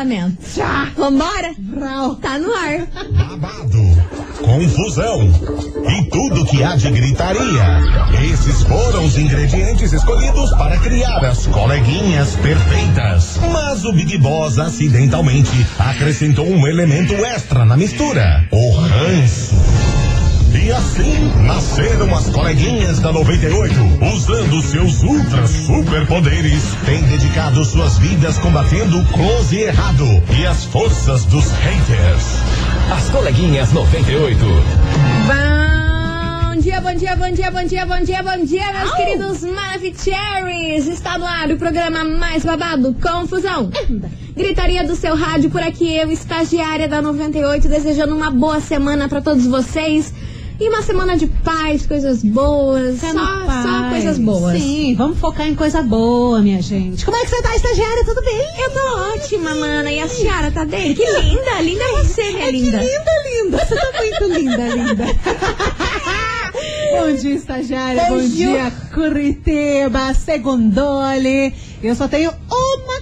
aí 0.00 0.24
o 0.24 0.30
pensamento. 0.30 0.36
Tchá! 0.54 0.92
Vambora? 0.96 1.54
Vrau. 1.58 2.14
Tá 2.16 2.38
no 2.38 2.52
ar. 2.52 2.86
Babado, 3.12 4.06
confusão 4.42 5.22
e 5.88 6.10
tudo 6.10 6.46
que 6.46 6.62
há 6.62 6.76
de 6.76 6.90
gritaria. 6.90 7.80
Esses 8.32 8.62
foram 8.62 9.04
os 9.04 9.16
ingredientes 9.18 9.92
escolhidos 9.92 10.50
para 10.56 10.78
criar 10.78 11.24
as 11.24 11.46
coleguinhas 11.46 12.36
perfeitas. 12.36 13.38
Mas 13.52 13.84
o 13.84 13.92
Big 13.92 14.16
Boss 14.18 14.58
acidentalmente 14.58 15.66
acrescentou 15.78 16.46
um 16.46 16.66
elemento 16.66 17.14
extra 17.14 17.64
na 17.64 17.76
mistura: 17.76 18.46
o 18.50 18.70
ranço. 18.72 19.79
E 20.52 20.72
assim 20.72 21.30
nasceram 21.44 22.14
as 22.14 22.28
coleguinhas 22.28 22.98
da 22.98 23.12
98, 23.12 23.74
usando 24.14 24.60
seus 24.62 25.02
ultra 25.02 25.46
superpoderes, 25.46 26.62
têm 26.84 27.02
dedicado 27.04 27.64
suas 27.64 27.98
vidas 27.98 28.36
combatendo 28.38 28.98
o 28.98 29.04
close 29.06 29.56
e 29.56 29.62
errado 29.62 30.04
e 30.38 30.46
as 30.46 30.64
forças 30.64 31.24
dos 31.26 31.50
haters. 31.52 32.24
As 32.92 33.08
coleguinhas 33.10 33.72
98. 33.72 34.38
Bom 36.42 36.60
dia, 36.60 36.80
bom 36.80 36.94
dia, 36.94 37.16
bom 37.16 37.30
dia, 37.32 37.50
bom 37.50 37.64
dia, 37.64 37.86
bom 37.86 38.04
dia, 38.04 38.22
bom 38.22 38.44
dia, 38.44 38.72
meus 38.72 38.94
queridos 38.94 39.42
Maravicheries! 39.44 40.88
Está 40.88 41.16
no 41.16 41.24
ar 41.24 41.50
o 41.50 41.56
programa 41.56 42.04
mais 42.04 42.44
babado, 42.44 42.94
Confusão. 43.00 43.70
Gritaria 44.36 44.84
do 44.84 44.96
seu 44.96 45.14
rádio 45.14 45.48
por 45.50 45.62
aqui, 45.62 45.96
eu, 45.96 46.10
estagiária 46.10 46.88
da 46.88 47.00
98, 47.00 47.68
desejando 47.68 48.14
uma 48.14 48.30
boa 48.30 48.60
semana 48.60 49.08
para 49.08 49.20
todos 49.20 49.46
vocês. 49.46 50.12
E 50.60 50.68
uma 50.68 50.82
semana 50.82 51.16
de 51.16 51.26
paz, 51.26 51.86
coisas 51.86 52.22
boas, 52.22 53.00
só, 53.00 53.08
só 53.12 53.88
coisas 53.88 54.18
boas. 54.18 54.60
Sim, 54.60 54.94
vamos 54.94 55.18
focar 55.18 55.48
em 55.48 55.54
coisa 55.54 55.80
boa, 55.80 56.42
minha 56.42 56.60
gente. 56.60 57.02
Como 57.02 57.16
é 57.16 57.20
que 57.22 57.30
você 57.30 57.40
tá, 57.40 57.56
estagiária? 57.56 58.04
Tudo 58.04 58.20
bem? 58.22 58.46
Eu 58.58 58.70
tô 58.70 59.14
ótima, 59.14 59.54
mana. 59.54 59.90
E 59.90 59.98
a 60.00 60.06
Ciara 60.06 60.50
tá 60.50 60.66
bem? 60.66 60.92
Que 60.94 61.02
linda, 61.02 61.62
linda 61.62 61.82
é 61.82 61.92
você, 61.92 62.22
minha 62.32 62.44
Ai, 62.44 62.50
linda. 62.50 62.78
Que 62.78 62.84
linda, 62.84 63.10
linda. 63.32 63.64
Você 63.64 63.74
tá 63.74 63.92
muito 64.02 64.38
linda, 64.38 64.68
linda. 64.68 65.04
Bom 67.00 67.14
dia, 67.14 67.34
estagiária. 67.36 68.04
Bom 68.08 68.16
Beijo. 68.16 68.34
dia, 68.34 68.70
Curitiba, 68.92 70.12
Segundole. 70.12 71.54
Eu 71.82 71.94
só 71.94 72.06
tenho 72.06 72.32
uma 72.50 73.00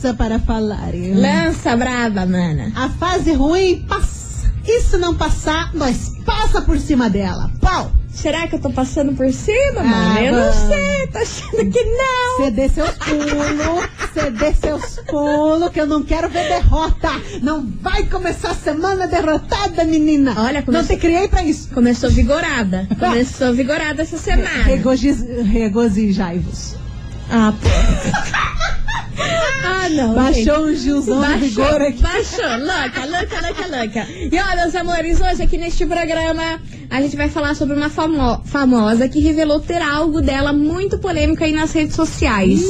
coisa 0.00 0.14
para 0.14 0.38
falar. 0.38 0.90
Lança 0.94 1.76
brava, 1.76 2.24
mana. 2.24 2.70
A 2.76 2.88
fase 2.88 3.32
ruim 3.32 3.84
passa. 3.88 4.09
E 4.66 4.80
se 4.82 4.96
não 4.96 5.14
passar, 5.14 5.74
nós 5.74 6.12
passa 6.24 6.60
por 6.62 6.78
cima 6.78 7.08
dela. 7.10 7.50
Pau! 7.60 7.90
Será 8.12 8.46
que 8.48 8.56
eu 8.56 8.60
tô 8.60 8.70
passando 8.70 9.12
por 9.14 9.32
cima, 9.32 9.80
Ah, 9.80 9.84
mana? 9.84 10.20
Eu 10.20 10.32
não 10.36 10.52
sei, 10.52 11.06
tô 11.06 11.18
achando 11.18 11.70
que 11.70 11.84
não. 11.84 12.36
Você 12.38 12.50
dê 12.50 12.68
seus 12.68 12.90
pulos, 12.90 13.30
você 14.12 14.30
dê 14.32 14.52
seus 14.52 14.96
pulos, 15.08 15.70
que 15.70 15.80
eu 15.80 15.86
não 15.86 16.02
quero 16.02 16.28
ver 16.28 16.48
derrota. 16.48 17.08
Não 17.40 17.64
vai 17.80 18.02
começar 18.06 18.50
a 18.50 18.54
semana 18.54 19.06
derrotada, 19.06 19.84
menina. 19.84 20.34
Olha, 20.36 20.58
não 20.58 20.66
começou- 20.66 20.96
te 20.96 21.00
criei 21.00 21.28
pra 21.28 21.42
isso. 21.44 21.68
Começou 21.72 22.10
vigorada. 22.10 22.86
Começou 22.98 23.54
vigorada 23.54 24.02
essa 24.02 24.18
semana. 24.18 24.64
Regozijai-vos. 25.44 26.74
Ah, 27.30 27.52
pô. 27.52 27.68
ah, 29.64 29.88
não. 29.90 30.32
gente. 30.32 30.44
Baixou 30.46 30.66
um 30.66 30.74
Gilzão 30.74 31.22
de 31.38 31.48
vigor 31.48 31.82
aqui. 31.82 32.02
baixou, 32.02 32.44
louca, 32.44 33.04
louca, 33.06 33.46
louca, 33.46 33.76
louca. 33.76 34.06
E 34.10 34.30
ó, 34.38 34.56
meus 34.56 34.74
amores, 34.74 35.20
hoje 35.20 35.42
aqui 35.42 35.56
neste 35.58 35.84
programa 35.86 36.60
a 36.88 37.00
gente 37.02 37.16
vai 37.16 37.28
falar 37.28 37.54
sobre 37.54 37.76
uma 37.76 37.88
famo- 37.88 38.40
famosa 38.44 39.08
que 39.08 39.20
revelou 39.20 39.60
ter 39.60 39.80
algo 39.80 40.20
dela 40.20 40.52
muito 40.52 40.98
polêmico 40.98 41.42
aí 41.44 41.52
nas 41.52 41.72
redes 41.72 41.94
sociais. 41.94 42.60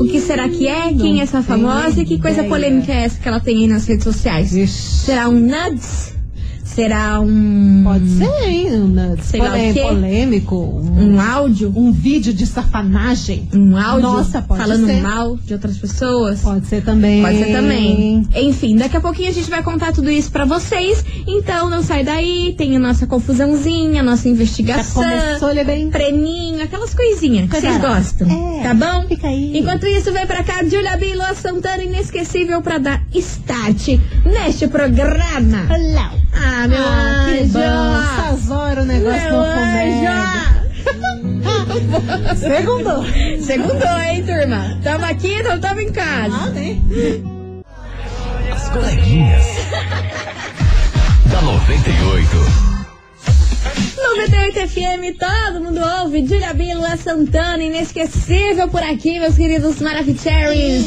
o 0.00 0.04
que 0.08 0.20
será 0.20 0.48
que 0.48 0.66
é? 0.66 0.88
Quem 0.92 1.20
é 1.20 1.22
essa 1.22 1.42
famosa? 1.42 2.00
E 2.00 2.04
que 2.04 2.18
coisa 2.18 2.38
ideia. 2.38 2.48
polêmica 2.48 2.92
é 2.92 3.04
essa 3.04 3.20
que 3.20 3.28
ela 3.28 3.40
tem 3.40 3.58
aí 3.58 3.66
nas 3.68 3.86
redes 3.86 4.04
sociais? 4.04 4.54
Ixi. 4.54 4.72
Será 5.06 5.28
um 5.28 5.38
nudes? 5.38 6.12
Será 6.74 7.20
um. 7.20 7.82
Pode 7.84 8.08
ser, 8.08 8.48
hein? 8.48 8.72
Um, 8.72 9.16
Sei 9.22 9.40
lá 9.40 9.50
o 9.50 9.72
quê. 9.74 9.80
polêmico. 9.82 10.56
Um, 10.56 11.14
Um 11.16 11.20
áudio? 11.20 11.72
um 11.76 11.92
vídeo 11.92 12.32
de 12.32 12.46
safanagem. 12.46 13.48
Um 13.54 13.76
áudio 13.76 14.02
Nossa, 14.08 14.40
pode 14.40 14.60
falando 14.60 14.86
ser. 14.86 15.02
mal 15.02 15.36
de 15.36 15.52
outras 15.52 15.76
pessoas? 15.76 16.40
Pode 16.40 16.66
ser 16.66 16.82
também. 16.82 17.20
Pode 17.22 17.38
ser 17.38 17.52
também. 17.52 18.26
Enfim, 18.34 18.76
daqui 18.76 18.96
a 18.96 19.00
pouquinho 19.00 19.28
a 19.28 19.32
gente 19.32 19.50
vai 19.50 19.62
contar 19.62 19.92
tudo 19.92 20.10
isso 20.10 20.30
pra 20.30 20.44
vocês. 20.44 21.04
Então 21.26 21.68
não 21.68 21.82
sai 21.82 22.04
daí, 22.04 22.54
tem 22.56 22.74
a 22.76 22.78
nossa 22.78 23.06
confusãozinha, 23.06 24.02
nossa 24.02 24.24
Já 24.24 24.30
investigação, 24.30 25.02
começou, 25.02 25.50
ele 25.50 25.64
bem. 25.64 25.90
prêmio, 25.90 26.62
aquelas 26.62 26.94
coisinhas 26.94 27.50
que 27.50 27.60
vocês 27.60 27.78
gostam. 27.78 28.28
É, 28.30 28.62
Tá 28.62 28.74
bom? 28.74 29.06
fica 29.08 29.26
aí. 29.28 29.58
Enquanto 29.58 29.86
isso, 29.86 30.12
vem 30.12 30.26
pra 30.26 30.42
cá, 30.42 30.62
Julia 30.64 30.96
Bila 30.96 31.34
Santana, 31.34 31.82
inesquecível 31.82 32.62
pra 32.62 32.78
dar 32.78 33.02
start 33.14 33.98
neste 34.24 34.68
programa. 34.68 35.66
Olá. 35.70 36.12
Ah, 36.34 36.66
meu 36.68 36.78
Ah, 36.82 37.26
que 37.28 37.42
anjo! 37.42 37.52
bom. 37.52 38.02
Essas 38.02 38.50
horas 38.50 38.84
o 38.84 38.86
negócio 38.86 39.22
Meu 39.22 39.32
não 39.32 39.44
começa. 39.54 40.10
anjo! 40.10 40.52
Segundo. 42.36 43.42
Segundou, 43.44 43.98
hein, 44.00 44.24
turma? 44.24 44.78
Tamo 44.82 45.04
aqui, 45.04 45.34
então 45.34 45.58
tamo 45.60 45.80
em 45.80 45.92
casa. 45.92 46.34
Ah, 46.44 46.50
né? 46.50 46.78
As 48.52 48.68
coleguinhas. 48.70 49.44
da 51.30 51.40
98. 51.42 52.62
98 53.96 54.68
FM, 54.68 55.16
todo 55.18 55.60
mundo 55.64 55.80
ouve. 56.00 56.26
Julia 56.26 56.52
Bila 56.52 56.96
Santana, 56.96 57.62
inesquecível 57.62 58.68
por 58.68 58.82
aqui, 58.82 59.18
meus 59.20 59.36
queridos 59.36 59.80
Maravicheries. 59.80 60.84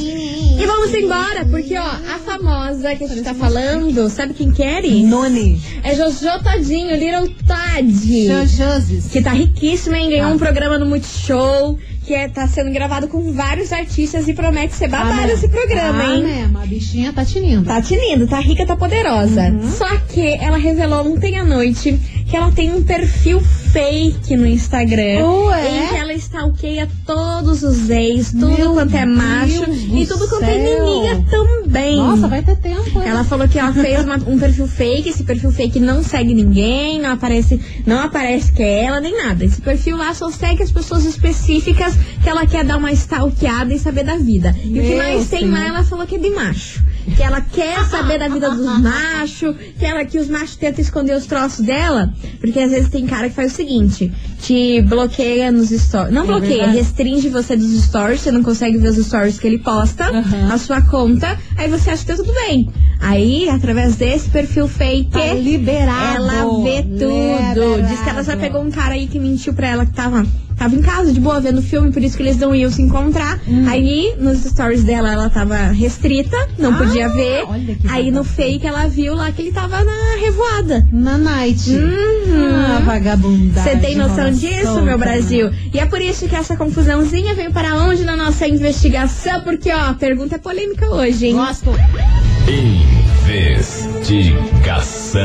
E 0.58 0.66
vamos 0.66 0.94
embora, 0.94 1.46
porque 1.50 1.78
ó, 1.78 1.84
a 1.84 2.20
famosa 2.20 2.96
que 2.96 3.04
a 3.04 3.08
gente 3.08 3.22
tá 3.24 3.34
falando, 3.34 4.10
sabe 4.10 4.34
quem 4.34 4.52
quer? 4.52 4.84
Noni. 4.84 5.62
É 5.84 5.94
Jojo 5.96 6.44
Todinho, 6.44 6.96
Little 6.96 7.30
Todd. 7.46 8.28
Jojoses. 8.28 9.08
Que 9.12 9.22
tá 9.22 9.32
riquíssima, 9.32 9.98
hein? 9.98 10.10
Ganhou 10.10 10.30
Tá. 10.30 10.36
um 10.36 10.38
programa 10.40 10.78
no 10.80 10.86
Multishow, 10.86 11.78
que 12.06 12.14
é, 12.14 12.30
tá 12.30 12.48
sendo 12.48 12.72
gravado 12.72 13.08
com 13.08 13.34
vários 13.34 13.72
artistas 13.74 14.28
e 14.28 14.34
promete 14.34 14.76
ser 14.76 14.88
babado 14.88 15.32
esse 15.32 15.48
programa, 15.50 16.02
ah, 16.04 16.16
hein? 16.16 16.24
mesmo. 16.24 16.58
A 16.58 16.66
bichinha 16.66 17.12
tá 17.14 17.26
tinindo. 17.26 17.64
Tá 17.66 17.82
tinindo, 17.82 18.28
tá 18.28 18.40
rica, 18.40 18.66
tá 18.66 18.76
poderosa. 18.78 19.50
Uhum. 19.50 19.72
Só 19.72 19.98
que 19.98 20.36
ela 20.42 20.58
revelou 20.58 21.06
ontem 21.12 21.38
à 21.38 21.44
noite 21.44 22.00
que 22.28 22.36
ela 22.36 22.52
tem 22.52 22.74
um 22.74 22.84
perfil 22.84 23.40
fake 23.40 24.36
no 24.36 24.48
Instagram. 24.48 25.24
Ué? 25.26 25.86
Em 25.86 25.90
que 25.90 25.96
ela 25.96 26.14
stalkeia 26.14 26.90
todos 27.06 27.62
os 27.62 27.90
ex, 27.90 28.32
tudo 28.32 28.48
Meu 28.50 28.74
quanto 28.74 28.96
é 28.96 29.06
macho 29.06 29.66
Deus 29.66 29.78
e 29.84 30.06
do 30.06 30.14
tudo 30.14 30.28
quanto 30.30 30.44
é 30.44 30.58
menina 30.58 31.24
também. 31.30 31.98
Nossa, 31.98 32.28
vai 32.28 32.42
ter 32.42 32.56
tempo. 32.58 33.00
hein? 33.00 33.08
Ela 33.08 33.24
falou 33.24 33.48
que 33.48 33.60
ela 33.60 33.74
fez 33.74 34.04
uma- 34.04 34.16
um 34.28 34.40
perfil 34.40 34.68
fake, 34.68 35.10
esse 35.10 35.24
perfil 35.24 35.52
fake 35.52 35.80
não 35.80 36.02
segue 36.04 36.34
ninguém, 36.34 37.00
não 37.00 37.12
aparece, 37.12 37.60
não 37.86 38.00
aparece 38.02 38.52
que 38.52 38.64
é 38.64 38.86
ela, 38.86 39.00
nem 39.00 39.16
nada. 39.24 39.44
Esse 39.46 39.62
perfil 39.62 39.98
lá 39.98 40.14
só 40.14 40.32
segue 40.32 40.64
as 40.64 40.72
pessoas 40.72 41.06
específicas 41.06 41.94
que 42.24 42.30
ela 42.30 42.46
quer 42.48 42.64
dar 42.64 42.78
uma 42.78 42.92
stalkeada 42.92 43.74
e 43.74 43.78
saber 43.80 44.04
da 44.04 44.16
vida. 44.16 44.56
E 44.64 44.70
o 44.80 44.82
que 44.82 44.90
Meu 44.90 44.98
mais 44.98 45.28
tem 45.28 45.40
Senhor. 45.42 45.52
lá, 45.54 45.68
ela 45.68 45.84
falou 45.84 46.08
que 46.08 46.16
é 46.16 46.20
de 46.20 46.30
macho. 46.32 46.84
Que 47.16 47.22
ela 47.22 47.40
quer 47.42 47.86
saber 47.86 48.18
da 48.18 48.28
vida 48.28 48.50
dos 48.50 48.80
machos, 48.82 49.56
que 49.78 49.86
ela 49.86 50.04
que 50.06 50.18
os 50.18 50.28
machos 50.28 50.56
tentam 50.56 50.82
esconder 50.82 51.16
os 51.16 51.26
troços 51.26 51.64
dela, 51.66 52.12
porque 52.40 52.60
às 52.60 52.72
vezes 52.72 52.90
tem 52.90 53.06
cara 53.06 53.30
que 53.30 53.36
faz 53.36 53.52
o 53.54 53.56
seguinte, 53.56 54.12
te 54.42 54.82
bloqueia 54.82 55.52
nos 55.52 55.70
stories. 55.70 56.14
Não 56.14 56.24
É 56.24 56.26
bloqueia, 56.26 56.58
verdade. 56.66 56.78
restringe 56.78 57.30
você 57.30 57.56
dos 57.56 57.72
stories, 57.84 58.22
você 58.22 58.32
não 58.32 58.42
consegue 58.42 58.78
ver 58.78 58.90
os 58.90 59.06
stories 59.06 59.38
que 59.40 59.46
ele 59.46 59.60
posta, 59.60 60.06
Aham. 60.06 60.52
a 60.54 60.58
sua 60.58 60.82
conta, 60.82 61.38
aí 61.58 61.70
você 61.70 61.92
acha 61.92 62.04
que 62.04 62.12
tá 62.12 62.16
tudo 62.16 62.34
bem. 62.34 62.70
Aí, 63.00 63.50
através 63.50 63.96
desse 63.98 64.30
perfil 64.30 64.68
fake, 64.68 65.12
Tá 65.12 65.34
liberado. 65.34 66.16
ela 66.16 66.64
vê 66.64 66.82
tudo. 66.82 67.06
Liberado. 67.06 67.88
Diz 67.88 68.00
que 68.02 68.10
ela 68.10 68.24
já 68.24 68.36
pegou 68.38 68.62
um 68.62 68.72
cara 68.72 68.96
aí 68.96 69.06
que 69.08 69.20
mentiu 69.20 69.54
pra 69.54 69.68
ela 69.68 69.86
que 69.86 69.94
tava, 69.94 70.26
tava 70.58 70.76
em 70.76 70.82
casa, 70.82 71.12
de 71.12 71.20
boa, 71.20 71.40
vendo 71.40 71.62
filme, 71.62 71.92
por 71.92 72.02
isso 72.04 72.16
que 72.18 72.24
eles 72.24 72.38
não 72.38 72.54
iam 72.56 72.72
se 72.72 72.82
encontrar. 72.82 73.40
Hum. 73.48 73.66
Aí, 73.68 74.14
nos 74.20 74.44
stories 74.44 74.84
dela, 74.84 75.12
ela 75.12 75.30
tava 75.30 75.56
restrita, 75.68 76.36
não 76.58 76.74
Ah, 76.74 76.78
podia 76.78 77.10
ver. 77.10 77.44
olha 77.48 77.76
que 77.76 77.88
Aí, 77.88 78.06
no 78.12 78.24
vagabunda. 78.24 78.24
fake, 78.24 78.68
ela 78.68 78.88
viu 78.88 79.16
lá 79.16 79.32
que 79.32 79.42
ele 79.42 79.52
tava 79.52 79.84
na 79.84 80.16
revoada. 80.20 80.88
Na 80.92 81.18
night. 81.18 81.70
Uhum. 81.72 82.56
Ah, 82.56 82.82
vagabundagem. 82.86 83.74
Você 83.74 83.78
tem 83.80 83.96
noção 83.96 84.32
disso, 84.32 84.64
solta, 84.64 84.82
meu 84.82 84.98
né? 84.98 85.06
Brasil? 85.06 85.52
E 85.74 85.80
é 85.80 85.86
por 85.86 86.02
isso 86.02 86.28
que 86.28 86.36
essa 86.36 86.56
confusãozinha 86.56 87.34
veio 87.36 87.52
para 87.52 87.76
onde 87.76 88.04
na 88.04 88.16
nossa 88.16 88.48
investigação? 88.48 89.42
Porque, 89.42 89.72
ó, 89.72 89.90
a 89.90 89.94
pergunta 89.94 90.36
é 90.36 90.38
polêmica 90.38 90.90
hoje, 90.90 91.28
hein? 91.28 91.36
Gosto. 91.36 91.72
Investigação. 94.06 95.22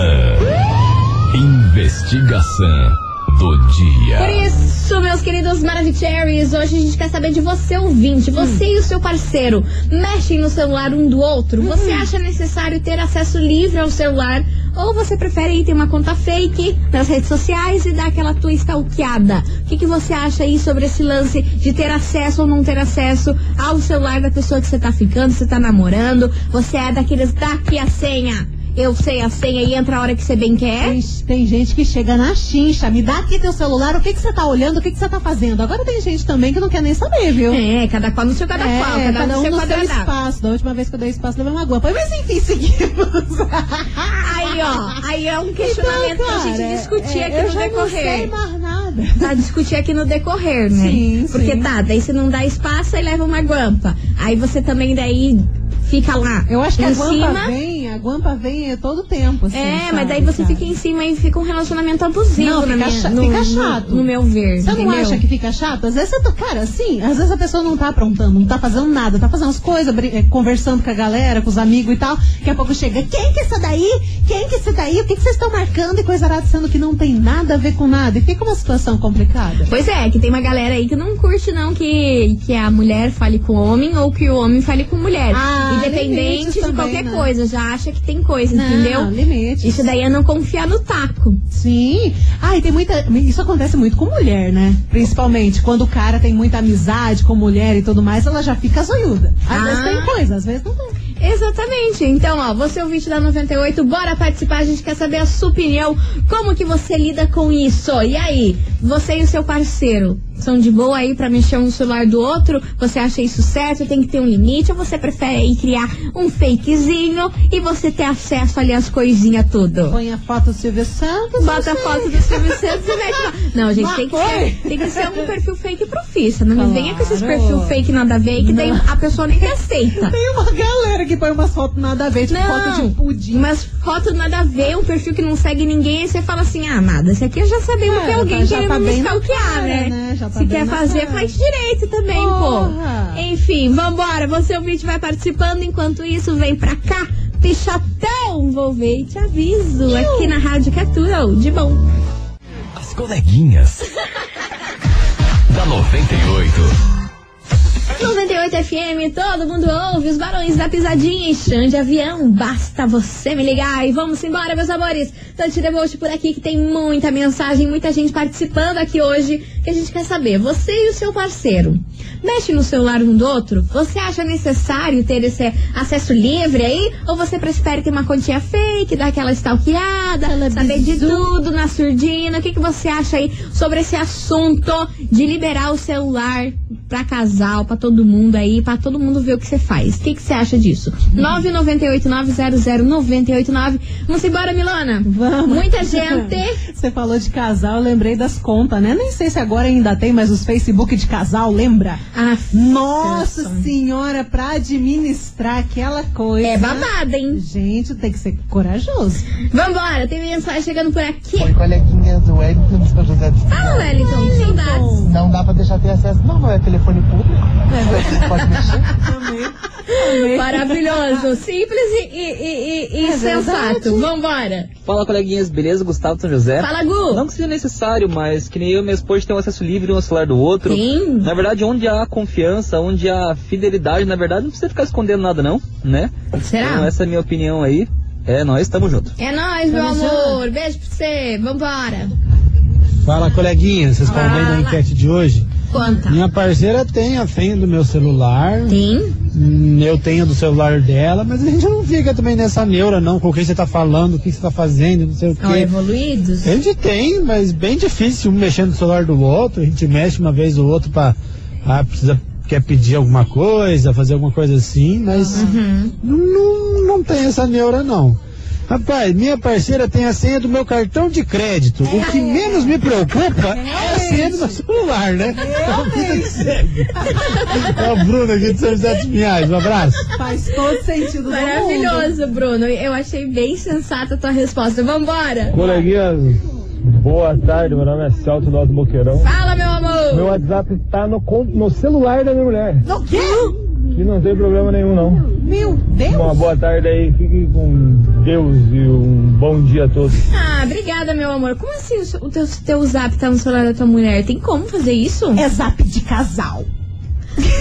Investigação 1.35 3.10
do 3.41 3.57
dia. 3.69 4.19
Por 4.19 4.29
isso, 4.29 5.01
meus 5.01 5.23
queridos 5.23 5.63
Maravicheries, 5.63 6.53
hoje 6.53 6.77
a 6.77 6.81
gente 6.81 6.99
quer 6.99 7.09
saber 7.09 7.33
de 7.33 7.41
você, 7.41 7.79
ouvinte. 7.79 8.31
Você 8.31 8.75
e 8.75 8.79
o 8.79 8.83
seu 8.83 9.01
parceiro 9.01 9.65
mexem 9.91 10.39
no 10.39 10.51
celular 10.51 10.93
um 10.93 11.09
do 11.09 11.19
outro? 11.19 11.63
Você 11.63 11.91
acha 11.91 12.19
necessário 12.19 12.79
ter 12.81 13.01
acesso 13.01 13.39
livre 13.39 13.79
ao 13.79 13.91
celular 13.91 14.45
Ou 14.77 14.93
você 14.93 15.17
prefere 15.17 15.55
ir 15.55 15.65
ter 15.65 15.73
uma 15.73 15.89
conta 15.89 16.15
fake 16.15 16.77
nas 16.93 17.09
redes 17.09 17.29
sociais 17.29 17.87
e 17.87 17.93
dar 17.93 18.09
aquela 18.09 18.35
tua 18.35 18.53
stalkeada? 18.53 19.43
O 19.63 19.65
que, 19.65 19.79
que 19.79 19.87
você 19.87 20.13
acha 20.13 20.45
aí 20.45 20.59
sobre 20.59 20.85
esse 20.85 21.03
lance 21.03 21.41
de 21.41 21.73
ter 21.73 21.91
acesso 21.91 22.43
ou 22.43 22.47
não 22.47 22.63
ter 22.63 22.77
acesso 22.77 23.35
ao 23.59 23.79
celular 23.79 24.21
da 24.21 24.31
pessoa 24.31 24.61
que 24.61 24.67
você 24.67 24.79
tá 24.79 24.93
ficando, 24.93 25.33
você 25.33 25.47
tá 25.47 25.59
namorando? 25.59 26.31
Você 26.51 26.77
é 26.77 26.93
daqueles 26.93 27.33
daqui 27.33 27.79
a 27.79 27.87
senha? 27.87 28.60
Eu 28.77 28.95
sei 28.95 29.21
a 29.21 29.29
senha 29.29 29.63
e 29.63 29.75
entra 29.75 29.97
a 29.97 30.01
hora 30.01 30.15
que 30.15 30.23
você 30.23 30.37
bem 30.37 30.57
quer? 30.57 30.91
Tem, 30.91 31.03
tem 31.27 31.47
gente 31.47 31.75
que 31.75 31.85
chega 31.85 32.17
na 32.17 32.35
chincha, 32.35 32.89
me 32.89 33.03
dá 33.03 33.19
aqui 33.19 33.39
teu 33.39 33.53
celular, 33.53 33.97
o 33.97 34.01
que 34.01 34.15
que 34.15 34.21
você 34.21 34.33
tá 34.33 34.47
olhando, 34.47 34.79
o 34.79 34.81
que 34.81 34.91
que 34.91 34.99
você 34.99 35.09
tá 35.09 35.19
fazendo. 35.21 35.61
Agora 35.63 35.85
tem 35.85 36.01
gente 36.01 36.25
também 36.25 36.53
que 36.53 36.61
não 36.61 36.69
quer 36.69 36.81
nem 36.81 36.95
saber, 36.95 37.33
viu? 37.33 37.53
É, 37.53 37.87
cada 37.89 38.11
qual 38.13 38.27
no 38.27 38.33
seu 38.33 38.47
cada 38.47 38.65
É, 38.65 38.79
qual, 38.79 38.91
cada, 38.99 39.13
cada 39.13 39.39
um 39.39 39.43
no 39.43 39.43
seu 39.43 39.51
no 39.51 39.67
seu 39.67 39.83
espaço. 39.83 40.43
Da 40.43 40.49
última 40.51 40.73
vez 40.75 40.89
que 40.89 40.95
eu 40.95 40.99
dei 41.01 41.11
espaço, 41.11 41.37
levei 41.39 41.53
uma 41.53 41.65
guampa. 41.65 41.91
Mas 41.93 42.11
enfim, 42.13 42.39
seguimos. 42.41 43.41
Aí, 44.35 44.61
ó, 44.63 45.09
aí 45.09 45.27
é 45.29 45.39
um 45.39 45.53
questionamento 45.53 46.13
Então, 46.15 46.27
pra 46.27 46.39
gente 46.45 46.59
cara, 46.59 46.77
discutir 46.77 47.19
é, 47.19 47.27
aqui 47.27 47.37
eu 47.37 47.43
no 47.43 47.51
já 47.51 47.61
Não 47.69 47.89
sei 47.89 48.03
decorrer. 48.03 48.31
mais 48.31 48.61
nada. 48.61 49.03
Pra 49.19 49.35
discutir 49.35 49.75
aqui 49.77 49.93
no 49.95 50.07
decorrer, 50.07 50.71
né? 50.71 50.89
Sim, 50.91 51.27
Porque 51.31 51.53
sim. 51.53 51.61
tá, 51.61 51.83
daí 51.83 52.01
você 52.01 52.13
não 52.13 52.29
dá 52.29 52.45
espaço 52.47 52.97
e 52.97 53.03
leva 53.03 53.25
uma 53.25 53.41
guampa. 53.43 53.97
Aí 54.19 54.37
você 54.37 54.63
também 54.63 54.95
daí 54.95 55.39
fica 55.85 56.15
lá. 56.17 56.45
Eu 56.49 56.61
acho 56.63 56.77
que 56.77 56.83
em 56.85 56.87
a 56.87 56.91
guampa 56.91 57.11
cima. 57.13 57.47
vem, 57.47 57.80
a 57.80 57.80
guampa 58.01 58.35
vem 58.35 58.77
todo 58.77 59.05
tempo. 59.05 59.47
Assim, 59.47 59.57
É, 59.59 59.81
sabe, 59.81 59.93
mas 59.95 60.09
daí 60.09 60.23
você 60.25 60.43
cara? 60.43 60.49
fica 60.55 60.65
em 60.65 60.75
cima 60.75 61.05
e 61.05 61.15
fica 61.17 61.39
um 61.39 61.43
relacionamento 61.43 62.05
abusivo 62.05 62.51
Não, 62.51 62.63
fica 62.63 62.77
minha, 62.77 62.91
cha- 62.91 63.11
no, 63.11 63.23
fica 63.23 63.39
no- 63.39 63.45
chato. 63.45 63.95
No, 63.95 64.05
meu 64.05 64.23
ver. 64.23 64.61
Você 64.63 64.73
não 64.73 64.81
entendeu? 64.81 65.01
acha 65.01 65.19
que 65.19 65.27
fica 65.29 65.53
chato? 65.53 65.87
Às 65.87 65.95
vezes 65.95 66.11
você 66.11 66.21
tá, 66.21 66.33
cara, 66.33 66.61
assim, 66.63 67.01
às 67.03 67.17
vezes 67.17 67.31
a 67.31 67.37
pessoa 67.37 67.63
não 67.63 67.77
tá 67.77 67.89
aprontando, 67.89 68.39
não 68.39 68.47
tá 68.47 68.59
fazendo 68.59 68.89
nada, 68.89 69.19
tá 69.19 69.29
fazendo 69.29 69.51
as 69.51 69.59
coisas, 69.59 69.95
eh, 69.99 70.25
conversando 70.29 70.83
com 70.83 70.91
a 70.91 70.95
galera, 70.95 71.41
com 71.43 71.49
os 71.51 71.59
amigos 71.59 71.95
e 71.95 71.97
tal. 71.97 72.17
Daqui 72.17 72.51
a 72.51 72.55
pouco 72.55 72.75
chega, 72.75 73.03
quem 73.03 73.33
que 73.33 73.41
é 73.41 73.43
essa 73.45 73.59
daí? 73.59 73.89
Quem 74.27 74.49
que 74.49 74.55
é 74.55 74.59
esse 74.59 74.73
daí? 74.73 75.01
O 75.01 75.05
que, 75.07 75.15
que 75.15 75.21
vocês 75.23 75.35
estão 75.35 75.51
marcando 75.51 75.99
e 75.99 76.05
coisa 76.05 76.27
arada, 76.27 76.47
sendo 76.47 76.69
que 76.69 76.79
não 76.79 76.95
tem 76.97 77.15
nada 77.15 77.55
a 77.55 77.57
ver 77.57 77.75
com 77.75 77.87
nada. 77.87 78.19
E 78.19 78.23
fica 78.23 78.45
uma 78.45 78.55
situação 78.55 78.97
complicada. 78.99 79.67
Pois 79.69 79.87
é, 79.89 80.09
que 80.11 80.19
tem 80.19 80.31
uma 80.31 80.41
galera 80.41 80.75
aí 80.75 80.89
que 80.89 80.97
não 80.97 81.17
curte 81.17 81.53
não 81.53 81.75
que, 81.75 82.39
que 82.47 82.55
a 82.55 82.71
mulher 82.71 83.11
fale 83.11 83.39
com 83.39 83.55
o 83.55 83.57
homem 83.63 83.97
ou 83.97 84.11
que 84.13 84.29
o 84.31 84.37
homem 84.37 84.63
fale 84.63 84.85
com 84.85 84.97
mulher. 84.97 85.33
Ah, 85.35 85.75
Independente 85.79 86.61
de 86.63 86.73
qualquer 86.73 87.05
né? 87.05 87.11
coisa, 87.11 87.47
já 87.47 87.73
acha 87.75 87.90
que 87.91 88.01
tem 88.03 88.23
coisa, 88.23 88.55
Não, 88.55 88.65
entendeu? 88.67 89.11
limites. 89.11 89.65
Isso 89.65 89.83
daí 89.85 90.01
é 90.01 90.09
não 90.09 90.23
confiar 90.23 90.67
no 90.67 90.79
taco. 90.81 91.35
Sim. 91.49 92.15
Ah, 92.41 92.57
e 92.57 92.63
tem 92.63 92.73
muita. 92.73 93.01
Isso 93.11 93.41
acontece 93.41 93.77
muito 93.77 93.97
com 93.97 94.07
mulher, 94.07 94.53
né? 94.53 94.75
Principalmente 94.91 95.63
quando 95.63 95.83
o 95.83 95.87
cara 95.87 96.19
tem 96.19 96.33
muita 96.33 96.59
amizade 96.59 97.25
com 97.25 97.35
mulher 97.35 97.77
e 97.77 97.83
tudo 97.83 98.03
mais, 98.03 98.27
ela 98.27 98.43
já 98.43 98.55
fica 98.57 98.83
zoiuda. 98.83 99.35
Às 99.49 99.61
Ah. 99.61 99.65
vezes 99.65 99.85
tem 99.85 100.05
coisa, 100.05 100.37
às 100.37 100.45
vezes 100.45 100.63
não 100.65 100.75
tem. 100.75 100.91
Exatamente. 101.23 102.05
Então, 102.05 102.39
ó, 102.39 102.55
você 102.55 102.81
é 102.81 102.85
ouvinte 102.85 103.09
da 103.09 103.21
98, 103.21 103.85
bora 103.85 104.17
participar, 104.17 104.59
a 104.59 104.65
gente 104.65 104.83
quer 104.83 104.95
saber 104.97 105.19
a 105.19 105.27
sua 105.27 105.49
opinião, 105.51 105.97
como 106.29 106.55
que 106.55 106.65
você 106.65 106.97
lida 106.97 107.27
com 107.27 107.53
isso? 107.53 107.91
E 108.03 108.17
aí, 108.17 108.57
você 108.81 109.19
e 109.19 109.23
o 109.25 109.27
seu 109.27 109.43
parceiro 109.45 110.19
são 110.35 110.59
de 110.59 110.71
boa 110.71 110.97
aí 110.97 111.15
pra 111.15 111.29
mexer 111.29 111.59
um 111.59 111.65
no 111.67 111.71
celular 111.71 112.07
do 112.07 112.21
outro? 112.21 112.63
Você 112.79 112.99
acha 112.99 113.21
isso 113.21 113.43
certo? 113.43 113.85
Tem 113.87 114.01
que 114.01 114.09
ter 114.09 114.21
um 114.21 114.27
limite? 114.27 114.71
Ou 114.73 114.77
você 114.79 114.97
prefere 114.97 115.37
aí 115.37 115.57
criar 115.57 115.89
um 116.15 116.31
fakezinho 116.31 117.31
e 117.53 117.61
você 117.61 117.80
ter 117.93 118.03
acesso 118.03 118.59
ali 118.59 118.73
às 118.73 118.89
coisinhas 118.89 119.47
tudo? 119.51 119.91
Põe 119.93 120.13
a 120.13 120.19
foto 120.19 120.47
do 120.47 120.53
Silvio 120.53 120.85
Santos. 120.85 121.45
Bota 121.45 121.71
a 121.71 121.75
você- 121.75 121.83
foto 121.83 122.09
do 122.09 122.21
Silvio 122.21 122.51
Santos 122.59 122.89
e 122.89 122.97
mete 122.97 123.23
lá. 123.23 123.33
Não, 123.55 123.73
gente, 123.73 123.95
tem 123.95 124.09
que, 124.09 124.17
Mas 124.17 124.29
ser, 124.29 124.39
foi. 124.41 124.51
tem 124.71 124.79
que 124.79 124.91
ser 124.91 125.09
um 125.09 125.27
perfil 125.27 125.55
fake 125.57 125.87
profissa. 125.87 126.45
Não 126.45 126.57
me 126.57 126.63
Claro. 126.63 126.73
venha 126.75 126.95
com 126.95 127.03
esses 127.03 127.21
perfil 127.23 127.61
fake 127.67 127.93
nada 127.93 128.15
a 128.17 128.19
ver, 128.19 128.45
que 128.45 128.53
daí 128.53 128.71
a 128.89 128.97
pessoa 128.97 129.29
nem 129.29 129.45
aceita. 129.47 130.11
Tem 130.11 130.31
uma 130.33 130.51
galera 130.51 131.05
que 131.05 131.17
põe 131.17 131.31
umas 131.31 131.51
fotos 131.53 131.81
nada 131.81 132.07
a 132.07 132.09
ver, 132.11 132.27
tipo 132.27 132.41
foto 132.41 132.83
de 132.89 132.95
pudim. 132.95 133.39
Mas 133.39 133.63
foto 133.85 134.13
nada 134.15 134.41
a 134.41 134.45
ver, 134.45 134.77
um 134.77 134.83
perfil 134.85 135.15
que 135.15 135.23
não 135.23 135.37
segue 135.37 135.65
ninguém, 135.65 136.09
você 136.09 136.21
fala 136.23 136.43
assim, 136.43 136.67
ah, 136.69 136.81
nada, 136.81 137.13
esse 137.13 137.25
aqui 137.25 137.45
já 137.47 137.61
sabemos 137.61 137.97
É, 137.99 138.05
que 138.07 138.11
é 138.11 138.15
alguém 138.15 138.47
já 138.47 138.57
querendo 138.57 138.69
tá 138.71 138.79
me 138.81 138.93
stalkear, 138.99 139.43
cara, 139.55 139.63
né? 139.63 139.89
né? 139.89 140.17
Tá 140.19 140.31
Se 140.31 140.47
quer 140.47 140.67
fazer, 140.67 141.01
cara. 141.07 141.13
faz 141.13 141.35
direito 141.37 141.87
também, 141.89 142.23
Porra. 142.23 143.13
pô. 143.15 143.21
Enfim, 143.21 143.73
vambora, 143.73 144.27
você 144.27 144.57
ouvinte 144.57 144.85
vai 144.85 144.99
participando, 144.99 145.63
enquanto 145.63 146.05
isso, 146.05 146.35
vem 146.37 146.57
pra 146.57 146.75
cá, 146.77 147.07
pichatão, 147.41 148.53
vou 148.53 148.73
ver 148.73 149.01
e 149.01 149.05
te 149.05 149.19
aviso, 149.19 149.95
aqui 149.97 150.27
na 150.27 150.39
Rádio 150.39 150.73
Catura, 150.73 151.27
de 151.37 151.51
bom. 151.51 151.73
As 152.75 152.93
coleguinhas. 152.95 153.81
da 155.55 155.67
98. 155.67 156.90
98 158.01 158.65
FM, 158.65 159.15
todo 159.15 159.47
mundo 159.47 159.67
ouve 159.93 160.09
os 160.09 160.17
barões 160.17 160.57
da 160.57 160.71
pisadinha 160.71 161.31
e 161.31 161.35
chão 161.35 161.67
de 161.67 161.77
avião. 161.77 162.31
Basta 162.31 162.87
você 162.87 163.35
me 163.35 163.45
ligar 163.45 163.87
e 163.87 163.93
vamos 163.93 164.25
embora, 164.25 164.57
meus 164.57 164.71
amores. 164.71 165.13
Tante 165.37 165.61
Devolte 165.61 165.99
por 165.99 166.09
aqui 166.09 166.33
que 166.33 166.41
tem 166.41 166.57
muita 166.57 167.11
mensagem, 167.11 167.67
muita 167.67 167.93
gente 167.93 168.11
participando 168.11 168.79
aqui 168.79 169.03
hoje 169.03 169.45
que 169.63 169.69
a 169.69 169.73
gente 169.75 169.93
quer 169.93 170.05
saber. 170.05 170.39
Você 170.39 170.73
e 170.73 170.91
o 170.91 170.95
seu 170.95 171.13
parceiro 171.13 171.79
mexe 172.25 172.53
no 172.53 172.63
celular 172.63 173.03
um 173.03 173.15
do 173.15 173.27
outro? 173.27 173.63
Você 173.65 173.99
acha 173.99 174.25
necessário 174.25 175.05
ter 175.05 175.23
esse 175.23 175.53
acesso 175.75 176.15
livre 176.15 176.65
aí? 176.65 176.93
Ou 177.07 177.17
você 177.17 177.39
prefere 177.39 177.83
ter 177.83 177.91
uma 177.91 178.05
continha 178.05 178.41
fake, 178.41 178.97
dar 178.97 179.09
aquela 179.09 179.33
stalkeada, 179.33 180.51
saber 180.51 180.81
de 180.81 180.99
tudo 180.99 181.51
na 181.51 181.69
surdina? 181.69 182.39
O 182.39 182.43
que, 182.43 182.55
que 182.55 182.61
você 182.61 182.89
acha 182.89 183.19
aí 183.19 183.31
sobre 183.53 183.81
esse 183.81 183.95
assunto 183.95 184.89
de 185.13 185.27
liberar 185.27 185.73
o 185.73 185.77
celular 185.77 186.51
pra 186.89 187.05
casal, 187.05 187.65
pra 187.65 187.77
todo 187.77 187.90
mundo 188.05 188.37
aí, 188.37 188.63
pra 188.63 188.77
todo 188.77 188.99
mundo 188.99 189.21
ver 189.21 189.35
o 189.35 189.39
que 189.39 189.47
você 189.47 189.59
faz? 189.59 189.97
O 189.97 190.01
que, 190.01 190.15
que 190.15 190.23
você 190.23 190.33
acha 190.33 190.59
disso? 190.59 190.93
998-900-989. 191.15 193.81
Vamos 194.07 194.25
embora, 194.25 194.53
Milana? 194.53 195.03
Vamos. 195.05 195.57
Muita 195.57 195.83
gente. 195.85 196.37
Você 196.75 196.91
falou 196.91 197.19
de 197.19 197.31
casal, 197.31 197.77
eu 197.77 197.83
lembrei 197.83 198.17
das 198.17 198.39
contas, 198.39 198.81
né? 198.83 198.95
Nem 198.95 199.11
sei 199.13 199.31
se 199.31 199.39
agora 199.39 199.69
ainda 199.69 199.95
tem, 199.97 200.13
mas 200.13 200.31
os 200.31 200.45
Facebook 200.45 200.95
de 200.97 201.07
casal, 201.07 201.51
lembra? 201.53 201.99
Ah, 202.17 202.37
Nossa 202.53 203.43
Nossa. 203.43 203.63
senhora, 203.63 204.25
pra 204.25 204.53
administrar 204.53 205.59
aquela 205.59 206.03
coisa. 206.05 206.47
é 206.47 206.59
babada, 206.59 207.17
hein? 207.17 207.39
Gente, 207.39 207.95
tem 207.95 208.11
que 208.13 208.19
ser 208.19 208.39
corajoso. 208.49 209.25
Vambora, 209.53 210.07
tem 210.09 210.21
mensagem 210.21 210.63
chegando 210.63 210.93
por 210.93 211.03
aqui. 211.03 211.43
Oi, 211.43 211.53
coleguinhas 211.55 212.23
do 212.25 212.35
Wellington 212.37 212.79
de 212.79 212.91
São 212.91 213.05
José 213.05 213.31
dos 213.31 213.43
Fala, 213.43 213.77
Wellington, 213.77 214.29
saudades. 214.45 215.05
Não 215.13 215.31
dá 215.31 215.45
pra 215.45 215.53
deixar 215.53 215.79
ter 215.79 215.91
acesso, 215.91 216.21
não, 216.25 216.39
não 216.41 216.51
é 216.51 216.59
telefone 216.59 217.01
público. 217.03 217.31
Você 217.85 218.29
pode 218.29 218.47
mexer. 218.49 220.37
Maravilhoso, 220.37 221.37
simples 221.37 221.81
e, 221.93 222.09
e, 222.13 222.31
e, 222.43 223.01
e 223.01 223.07
É 223.07 223.17
sensato. 223.17 223.99
Vambora. 223.99 224.69
Fala, 224.85 225.05
coleguinhas, 225.07 225.51
beleza? 225.51 225.85
Gustavo 225.85 226.17
de 226.17 226.23
São 226.23 226.31
José. 226.31 226.61
Fala, 226.61 226.85
Gu. 226.85 227.15
Não 227.15 227.27
que 227.27 227.33
seja 227.33 227.49
necessário, 227.49 228.09
mas 228.09 228.49
que 228.49 228.59
nem 228.59 228.71
eu 228.71 228.81
e 228.81 228.83
minha 228.83 228.95
esposa 228.95 229.27
tem 229.27 229.35
um 229.35 229.39
acesso 229.39 229.65
livre 229.65 229.93
um 229.93 229.97
ao 229.97 230.03
celular 230.03 230.27
do 230.27 230.39
outro. 230.39 230.75
Sim. 230.75 231.19
Na 231.21 231.35
verdade, 231.35 231.65
onde 231.65 231.89
há 231.89 232.07
confiança, 232.07 232.81
onde 232.81 233.09
há 233.09 233.35
fidelidade, 233.35 234.05
na 234.05 234.17
verdade, 234.17 234.43
não 234.43 234.51
precisa 234.51 234.69
ficar 234.69 234.85
escondendo 234.85 235.23
nada, 235.23 235.43
não, 235.43 235.61
né? 235.83 236.11
Será? 236.43 236.71
Então, 236.71 236.85
essa 236.85 237.03
é 237.03 237.05
a 237.05 237.09
minha 237.09 237.21
opinião 237.21 237.63
aí. 237.63 237.89
É, 238.27 238.45
nós 238.45 238.63
estamos 238.63 238.91
juntos. 238.91 239.13
É 239.19 239.33
nóis, 239.33 239.73
meu 239.73 239.83
Tamo 239.83 240.05
amor. 240.07 240.51
Beijo 240.51 240.79
pra 240.79 240.89
você. 240.89 241.39
Vambora. 241.39 242.09
Fala, 243.05 243.31
coleguinha, 243.31 243.93
vocês 243.93 244.09
estão 244.09 244.23
bem 244.31 244.43
na 244.45 244.61
enquete 244.61 244.95
de 244.95 245.09
hoje? 245.09 245.47
Conta. 245.73 246.11
Minha 246.11 246.29
parceira 246.29 246.85
tem 246.85 247.17
a 247.19 247.27
senha 247.27 247.57
do 247.57 247.67
meu 247.67 247.85
celular, 247.85 248.61
Tem? 248.69 249.13
hum, 249.35 249.79
eu 249.81 249.97
tenho 249.99 250.27
do 250.27 250.35
celular 250.35 250.81
dela, 250.81 251.25
mas 251.25 251.43
a 251.43 251.51
gente 251.51 251.65
não 251.65 251.83
fica 251.85 252.13
também 252.13 252.37
nessa 252.37 252.67
neura, 252.67 253.01
não, 253.01 253.19
com 253.19 253.33
quem 253.33 253.45
você 253.45 253.55
tá 253.55 253.67
falando, 253.67 254.15
o 254.15 254.19
que 254.19 254.31
você 254.31 254.41
tá 254.41 254.51
fazendo, 254.51 255.07
não 255.07 255.15
sei 255.15 255.31
o 255.31 255.37
quê. 255.37 255.47
evoluídos? 255.63 256.47
A 256.47 256.53
gente 256.57 256.75
tem, 256.75 257.21
mas 257.23 257.53
bem 257.53 257.77
difícil 257.79 258.31
um 258.31 258.35
mexendo 258.35 258.71
no 258.71 258.77
celular 258.77 259.05
do 259.05 259.19
outro, 259.21 259.63
a 259.63 259.65
gente 259.65 259.87
mexe 259.87 260.19
uma 260.21 260.33
vez 260.33 260.59
ou 260.59 260.67
outra 260.69 260.91
pra, 260.91 261.15
ah, 261.65 261.85
precisa, 261.85 262.21
quer 262.49 262.63
pedir 262.63 262.97
alguma 262.97 263.25
coisa, 263.25 263.95
fazer 263.95 264.15
alguma 264.15 264.33
coisa 264.33 264.55
assim, 264.57 264.99
mas 264.99 265.43
Uhum. 265.43 265.91
não, 266.03 266.17
não, 266.19 266.87
não 266.87 267.03
tem 267.05 267.25
essa 267.25 267.47
neura, 267.47 267.83
não. 267.83 268.17
Rapaz, 268.71 269.13
minha 269.13 269.37
parceira 269.37 269.89
tem 269.89 270.05
a 270.05 270.13
senha 270.13 270.39
do 270.39 270.49
meu 270.49 270.65
cartão 270.65 271.09
de 271.09 271.25
crédito. 271.25 271.83
O 271.83 272.05
que 272.05 272.21
menos 272.21 272.65
me 272.65 272.79
preocupa 272.79 273.49
é 273.49 273.97
a 273.97 273.99
senha 273.99 274.31
do 274.31 274.39
meu 274.39 274.49
celular, 274.49 275.13
né? 275.13 275.35
Então. 275.35 275.87
É 277.85 277.93
o 277.93 278.05
Bruno 278.05 278.33
aqui 278.33 278.53
de 278.53 278.61
São 278.61 278.71
José 278.71 278.95
dos 278.95 279.07
Pinhais. 279.07 279.51
Um 279.51 279.57
abraço. 279.57 279.97
Faz 280.17 280.47
todo 280.55 280.81
sentido. 280.85 281.33
Maravilhoso, 281.33 282.29
Bruno. 282.29 282.65
Eu 282.65 282.93
achei 282.93 283.27
bem 283.27 283.57
sensata 283.57 284.15
a 284.15 284.17
tua 284.17 284.31
resposta. 284.31 284.85
Vambora. 284.85 285.51
Coleguinhas, 285.53 286.37
boa 287.03 287.37
tarde, 287.37 287.75
meu 287.75 287.85
nome 287.85 288.07
é 288.07 288.11
Celso 288.23 288.53
do 288.53 288.57
Alto 288.57 288.73
Boqueirão. 288.73 289.19
Fala, 289.19 289.57
meu 289.57 289.69
amor. 289.69 289.80
Meu 290.15 290.27
WhatsApp 290.27 290.77
tá 290.91 291.07
no, 291.07 291.23
no 291.53 291.71
celular 291.71 292.25
da 292.25 292.33
minha 292.33 292.45
mulher, 292.45 292.83
No 292.87 293.03
quê? 293.05 293.19
que 293.95 294.05
não 294.05 294.21
tem 294.21 294.37
problema 294.37 294.71
nenhum 294.71 294.95
não. 294.95 295.11
Meu 295.43 295.77
Deus! 295.77 296.15
Uma 296.15 296.35
boa 296.35 296.57
tarde 296.57 296.87
aí, 296.89 297.13
fique 297.13 297.49
com 297.53 298.03
Deus 298.25 298.57
e 298.73 298.79
um 298.81 299.33
bom 299.39 299.61
dia 299.63 299.85
a 299.85 299.89
todos. 299.89 300.15
Ah, 300.33 300.63
obrigada, 300.65 301.13
meu 301.15 301.31
amor. 301.33 301.57
Como 301.57 301.73
assim 301.75 301.99
o, 301.99 302.05
seu- 302.05 302.21
o 302.23 302.29
teu, 302.31 302.47
teu 302.65 302.85
zap 302.87 303.17
tá 303.19 303.29
no 303.31 303.37
celular 303.39 303.65
da 303.65 303.75
tua 303.75 303.87
mulher? 303.87 304.25
Tem 304.25 304.39
como 304.39 304.65
fazer 304.67 304.93
isso? 304.93 305.31
É 305.39 305.49
zap 305.49 305.83
de 305.83 306.01
casal. 306.03 306.65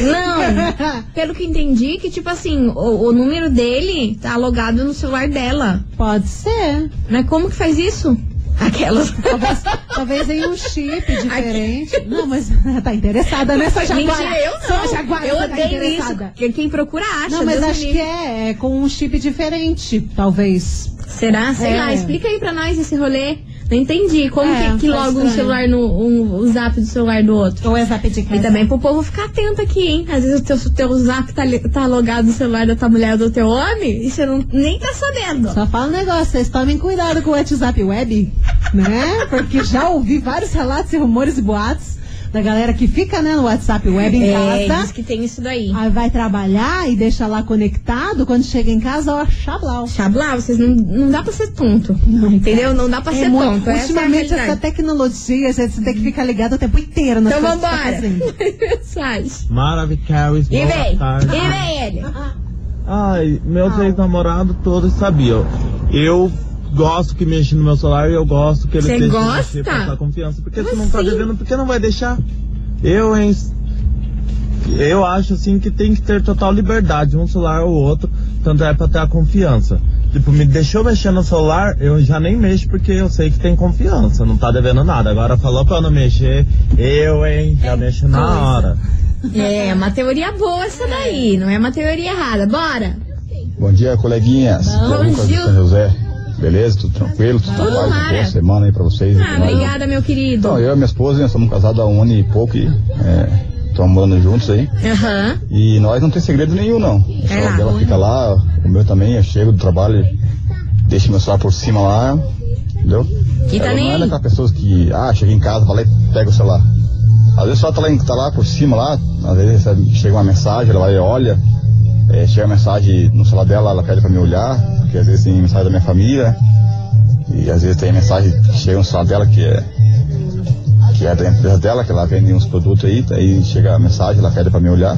Não, 0.01 1.03
pelo 1.15 1.33
que 1.33 1.45
entendi, 1.45 1.97
que 1.97 2.09
tipo 2.09 2.29
assim, 2.29 2.67
o, 2.69 3.07
o 3.07 3.11
número 3.11 3.49
dele 3.49 4.17
tá 4.21 4.35
logado 4.37 4.83
no 4.83 4.93
celular 4.93 5.27
dela. 5.29 5.83
Pode 5.97 6.27
ser. 6.27 6.89
Mas 7.09 7.25
como 7.27 7.49
que 7.49 7.55
faz 7.55 7.77
isso? 7.77 8.15
Aquelas. 8.59 9.11
Talvez, 9.11 9.59
talvez 9.93 10.29
em 10.29 10.45
um 10.47 10.55
chip 10.57 11.05
diferente. 11.21 11.99
Não, 12.07 12.25
mas 12.25 12.49
tá 12.83 12.93
interessada 12.93 13.55
nessa 13.55 13.85
jaguara. 13.85 14.23
Mentira, 14.29 14.45
eu 14.45 14.59
Só 14.61 14.77
não. 14.77 14.91
jaguara 14.91 15.25
eu 15.27 15.37
tá 15.37 15.45
odeio 15.45 15.65
interessada. 15.67 16.23
isso. 16.25 16.33
Que 16.35 16.51
Quem 16.53 16.69
procura 16.69 17.05
acha. 17.05 17.29
Não, 17.29 17.45
mas 17.45 17.59
Deus 17.59 17.71
acho 17.71 17.81
que 17.81 17.99
é, 17.99 18.49
é 18.49 18.53
com 18.53 18.81
um 18.81 18.89
chip 18.89 19.17
diferente, 19.19 20.01
talvez. 20.15 20.91
Será? 21.07 21.53
Sei 21.53 21.71
É. 21.71 21.77
lá, 21.77 21.93
explica 21.93 22.27
aí 22.27 22.39
pra 22.39 22.51
nós 22.51 22.77
esse 22.77 22.95
rolê. 22.95 23.37
Não 23.69 23.77
entendi. 23.77 24.29
Como 24.29 24.51
É, 24.51 24.71
que, 24.71 24.77
que 24.79 24.87
tá 24.89 24.95
loga 24.95 25.09
um 25.19 25.27
estranho. 25.27 25.31
celular 25.35 25.67
no. 25.67 25.79
Um, 26.01 26.35
o 26.37 26.47
zap 26.51 26.79
do 26.79 26.85
celular 26.85 27.23
do 27.23 27.35
outro? 27.35 27.69
Ou 27.69 27.77
é 27.77 27.85
zap 27.85 28.09
de 28.09 28.19
E 28.19 28.23
casa. 28.23 28.41
também 28.41 28.65
pro 28.67 28.79
povo 28.79 29.03
ficar 29.03 29.25
atento 29.25 29.61
aqui, 29.61 29.87
hein? 29.87 30.05
Às 30.11 30.23
vezes 30.23 30.39
o 30.39 30.43
teu, 30.43 30.57
teu 30.71 30.97
zap 30.99 31.31
tá, 31.33 31.43
tá 31.71 31.85
logado 31.85 32.25
no 32.25 32.33
celular 32.33 32.65
da 32.65 32.75
tua 32.75 32.89
mulher 32.89 33.11
ou 33.13 33.17
do 33.19 33.29
teu 33.31 33.47
homem 33.47 34.05
e 34.05 34.09
você 34.09 34.25
não, 34.25 34.43
nem 34.51 34.79
tá 34.79 34.91
sabendo. 34.93 35.53
Só 35.53 35.67
fala 35.67 35.87
um 35.87 35.91
negócio, 35.91 36.25
vocês 36.25 36.49
tomem 36.49 36.77
cuidado 36.77 37.21
com 37.21 37.29
o 37.29 37.33
WhatsApp 37.33 37.83
web, 37.83 38.33
né? 38.73 39.25
Porque 39.29 39.63
já 39.63 39.89
ouvi 39.89 40.17
vários 40.17 40.51
relatos 40.53 40.91
e 40.93 40.97
rumores 40.97 41.37
e 41.37 41.41
boatos 41.41 41.99
da 42.31 42.41
galera 42.41 42.73
que 42.73 42.87
fica, 42.87 43.21
né, 43.21 43.35
no 43.35 43.43
WhatsApp 43.43 43.87
web 43.89 44.15
em 44.15 44.29
É, 44.29 44.67
casa. 44.67 44.83
diz 44.83 44.91
que 44.91 45.01
tem 45.03 45.23
isso 45.25 45.41
daí. 45.41 45.71
Aí 45.75 45.89
vai 45.89 46.09
trabalhar 46.11 46.87
e 46.89 46.95
deixa 46.95 47.25
lá 47.25 47.41
conectado. 47.43 48.25
Quando 48.25 48.43
chega 48.43 48.69
em 48.69 48.79
casa, 48.79 49.13
ó, 49.15 49.25
chablau. 49.25 49.87
Chablau, 49.87 50.35
vocês 50.39 50.57
não, 50.59 50.67
não 50.75 51.09
dá 51.09 51.23
pra 51.23 51.33
ser 51.33 51.47
tonto. 51.53 51.95
entendeu? 52.07 52.73
Não 52.73 52.89
dá 52.89 53.01
pra 53.01 53.13
ser 53.13 53.29
muito- 53.29 53.45
tonto. 53.45 53.69
Essa 53.69 53.79
é 53.79 53.81
a 53.81 53.81
ultimamente, 53.87 54.33
essa 54.33 54.55
tecnologia, 54.55 55.51
você 55.51 55.67
tem 55.69 55.93
que 55.93 56.01
ficar 56.01 56.23
ligado 56.23 56.53
o 56.53 56.57
tempo 56.57 56.77
inteiro 56.77 57.19
Então 57.19 57.41
tá 57.41 57.55
vambora. 57.55 57.99
Maravilhoso. 59.49 60.47
E 60.51 60.65
vem, 60.65 60.93
e 60.93 61.49
vem 61.49 61.81
ele. 61.83 62.05
Ai, 62.85 63.41
meus 63.45 63.77
ex-namorados 63.79 64.55
todos 64.63 64.93
sabiam. 64.93 65.45
Eu 65.91 66.31
gosto 66.73 67.15
que 67.15 67.25
mexa 67.25 67.55
no 67.55 67.63
meu 67.63 67.75
celular 67.75 68.09
e 68.09 68.13
eu 68.13 68.25
gosto 68.25 68.67
que 68.67 68.77
ele 68.77 68.87
Cê 68.87 68.97
deixe 68.97 69.07
gosta? 69.09 69.63
passar 69.63 69.97
confiança. 69.97 70.41
Porque 70.41 70.61
Como 70.61 70.73
se 70.75 70.79
não 70.81 70.89
tá 70.89 70.99
assim? 71.01 71.09
devendo, 71.09 71.35
por 71.35 71.45
que 71.45 71.55
não 71.55 71.65
vai 71.65 71.79
deixar? 71.79 72.17
Eu, 72.83 73.15
hein? 73.15 73.35
Eu 74.77 75.03
acho 75.05 75.33
assim 75.33 75.57
que 75.57 75.71
tem 75.71 75.95
que 75.95 76.01
ter 76.01 76.21
total 76.21 76.53
liberdade, 76.53 77.17
um 77.17 77.27
celular 77.27 77.63
ou 77.63 77.73
outro, 77.73 78.09
tanto 78.43 78.63
é 78.63 78.73
pra 78.73 78.87
ter 78.87 78.99
a 78.99 79.07
confiança. 79.07 79.79
Tipo, 80.11 80.31
me 80.31 80.45
deixou 80.45 80.83
mexer 80.83 81.11
no 81.11 81.23
celular, 81.23 81.75
eu 81.79 81.99
já 82.01 82.19
nem 82.19 82.35
mexo 82.37 82.67
porque 82.67 82.91
eu 82.91 83.09
sei 83.09 83.29
que 83.31 83.39
tem 83.39 83.55
confiança, 83.55 84.25
não 84.25 84.37
tá 84.37 84.51
devendo 84.51 84.83
nada. 84.83 85.09
Agora 85.09 85.37
falou 85.37 85.65
pra 85.65 85.77
eu 85.77 85.81
não 85.81 85.91
mexer, 85.91 86.45
eu, 86.77 87.25
hein, 87.25 87.57
já 87.61 87.75
mexo 87.75 88.07
na 88.07 88.17
coisa. 88.19 88.39
hora. 88.41 88.77
É, 89.35 89.73
uma 89.73 89.91
teoria 89.91 90.31
boa 90.31 90.63
essa 90.65 90.87
daí, 90.87 91.37
não 91.37 91.49
é 91.49 91.57
uma 91.57 91.71
teoria 91.71 92.11
errada. 92.11 92.45
Bora! 92.47 92.95
Bom 93.59 93.71
dia, 93.73 93.97
coleguinhas. 93.97 94.67
Bom 94.67 95.03
é 95.03 95.09
dia. 95.25 95.43
São 95.45 95.53
José. 95.53 95.93
Beleza? 96.39 96.77
Tudo 96.79 96.93
tranquilo? 96.93 97.39
Tudo 97.39 97.55
Tudo 97.55 97.71
paz? 97.75 97.89
Mara. 97.89 98.09
boa 98.13 98.25
semana 98.25 98.65
aí 98.67 98.71
pra 98.71 98.83
vocês. 98.83 99.17
Ah, 99.19 99.39
mais? 99.39 99.53
obrigada, 99.53 99.87
meu 99.87 100.01
querido. 100.01 100.35
Então, 100.47 100.59
eu 100.59 100.71
e 100.71 100.75
minha 100.75 100.85
esposa, 100.85 101.19
nós 101.21 101.31
somos 101.31 101.49
casados 101.49 101.79
há 101.79 101.85
um 101.85 102.01
ano 102.01 102.13
e 102.13 102.23
pouco 102.23 102.55
e 102.57 102.71
estamos 103.69 103.91
morando 103.91 104.21
juntos 104.21 104.49
aí. 104.49 104.69
Aham. 104.85 105.35
E 105.49 105.79
nós 105.79 106.01
não 106.01 106.09
tem 106.09 106.21
segredo 106.21 106.53
nenhum, 106.55 106.79
não. 106.79 106.97
O 106.97 107.23
É 107.29 107.41
lá, 107.49 107.57
dela 107.57 107.79
fica 107.79 107.95
lá, 107.97 108.35
o 108.63 108.69
meu 108.69 108.85
também, 108.85 109.13
eu 109.13 109.23
chego 109.23 109.51
do 109.51 109.57
trabalho, 109.57 110.05
deixo 110.87 111.09
meu 111.11 111.19
celular 111.19 111.39
por 111.39 111.51
cima 111.51 111.81
lá, 111.81 112.17
entendeu? 112.75 113.05
E 113.51 113.59
tá 113.59 113.73
nem 113.73 113.87
não 113.89 113.95
é 113.95 113.99
daquelas 113.99 114.21
pessoas 114.21 114.51
que, 114.51 114.91
ah, 114.93 115.13
chega 115.13 115.31
em 115.31 115.39
casa, 115.39 115.65
vai 115.65 115.77
lá 115.77 115.81
e 115.81 116.13
pega 116.13 116.29
o 116.29 116.33
celular. 116.33 116.61
Às 117.37 117.45
vezes 117.45 117.59
só 117.59 117.71
tá 117.71 117.81
lá, 117.81 117.87
tá 118.05 118.15
lá 118.15 118.31
por 118.31 118.45
cima 118.45 118.75
lá, 118.75 118.99
às 119.25 119.35
vezes 119.37 119.51
recebe- 119.63 119.89
chega 119.95 120.15
uma 120.15 120.23
mensagem, 120.23 120.69
ela 120.71 120.79
vai 120.79 120.95
e 120.95 120.97
olha, 120.97 121.37
é, 122.09 122.25
chega 122.27 122.45
uma 122.47 122.55
mensagem 122.55 123.09
no 123.13 123.23
celular 123.25 123.45
dela, 123.45 123.71
ela 123.71 123.83
pede 123.83 124.01
pra 124.01 124.09
me 124.09 124.17
olhar, 124.17 124.57
porque 124.89 124.97
às 124.97 125.05
vezes 125.05 125.23
tem 125.23 125.39
mensagem 125.39 125.65
da 125.65 125.69
minha 125.69 125.81
família, 125.81 126.35
e 127.31 127.49
às 127.51 127.61
vezes 127.61 127.77
tem 127.77 127.93
mensagem 127.93 128.31
que 128.41 128.57
chega 128.57 128.83
celular 128.83 129.05
dela 129.05 129.27
que 129.27 129.45
é 129.45 129.63
que 130.95 131.05
é 131.05 131.15
da 131.15 131.29
empresa 131.29 131.57
dela, 131.59 131.85
que 131.85 131.91
ela 131.91 132.05
vende 132.05 132.33
uns 132.33 132.45
produtos 132.45 132.83
aí, 132.83 133.05
aí 133.11 133.43
chega 133.43 133.75
a 133.75 133.79
mensagem, 133.79 134.19
ela 134.19 134.31
pede 134.31 134.49
pra 134.49 134.59
me 134.59 134.67
olhar. 134.67 134.97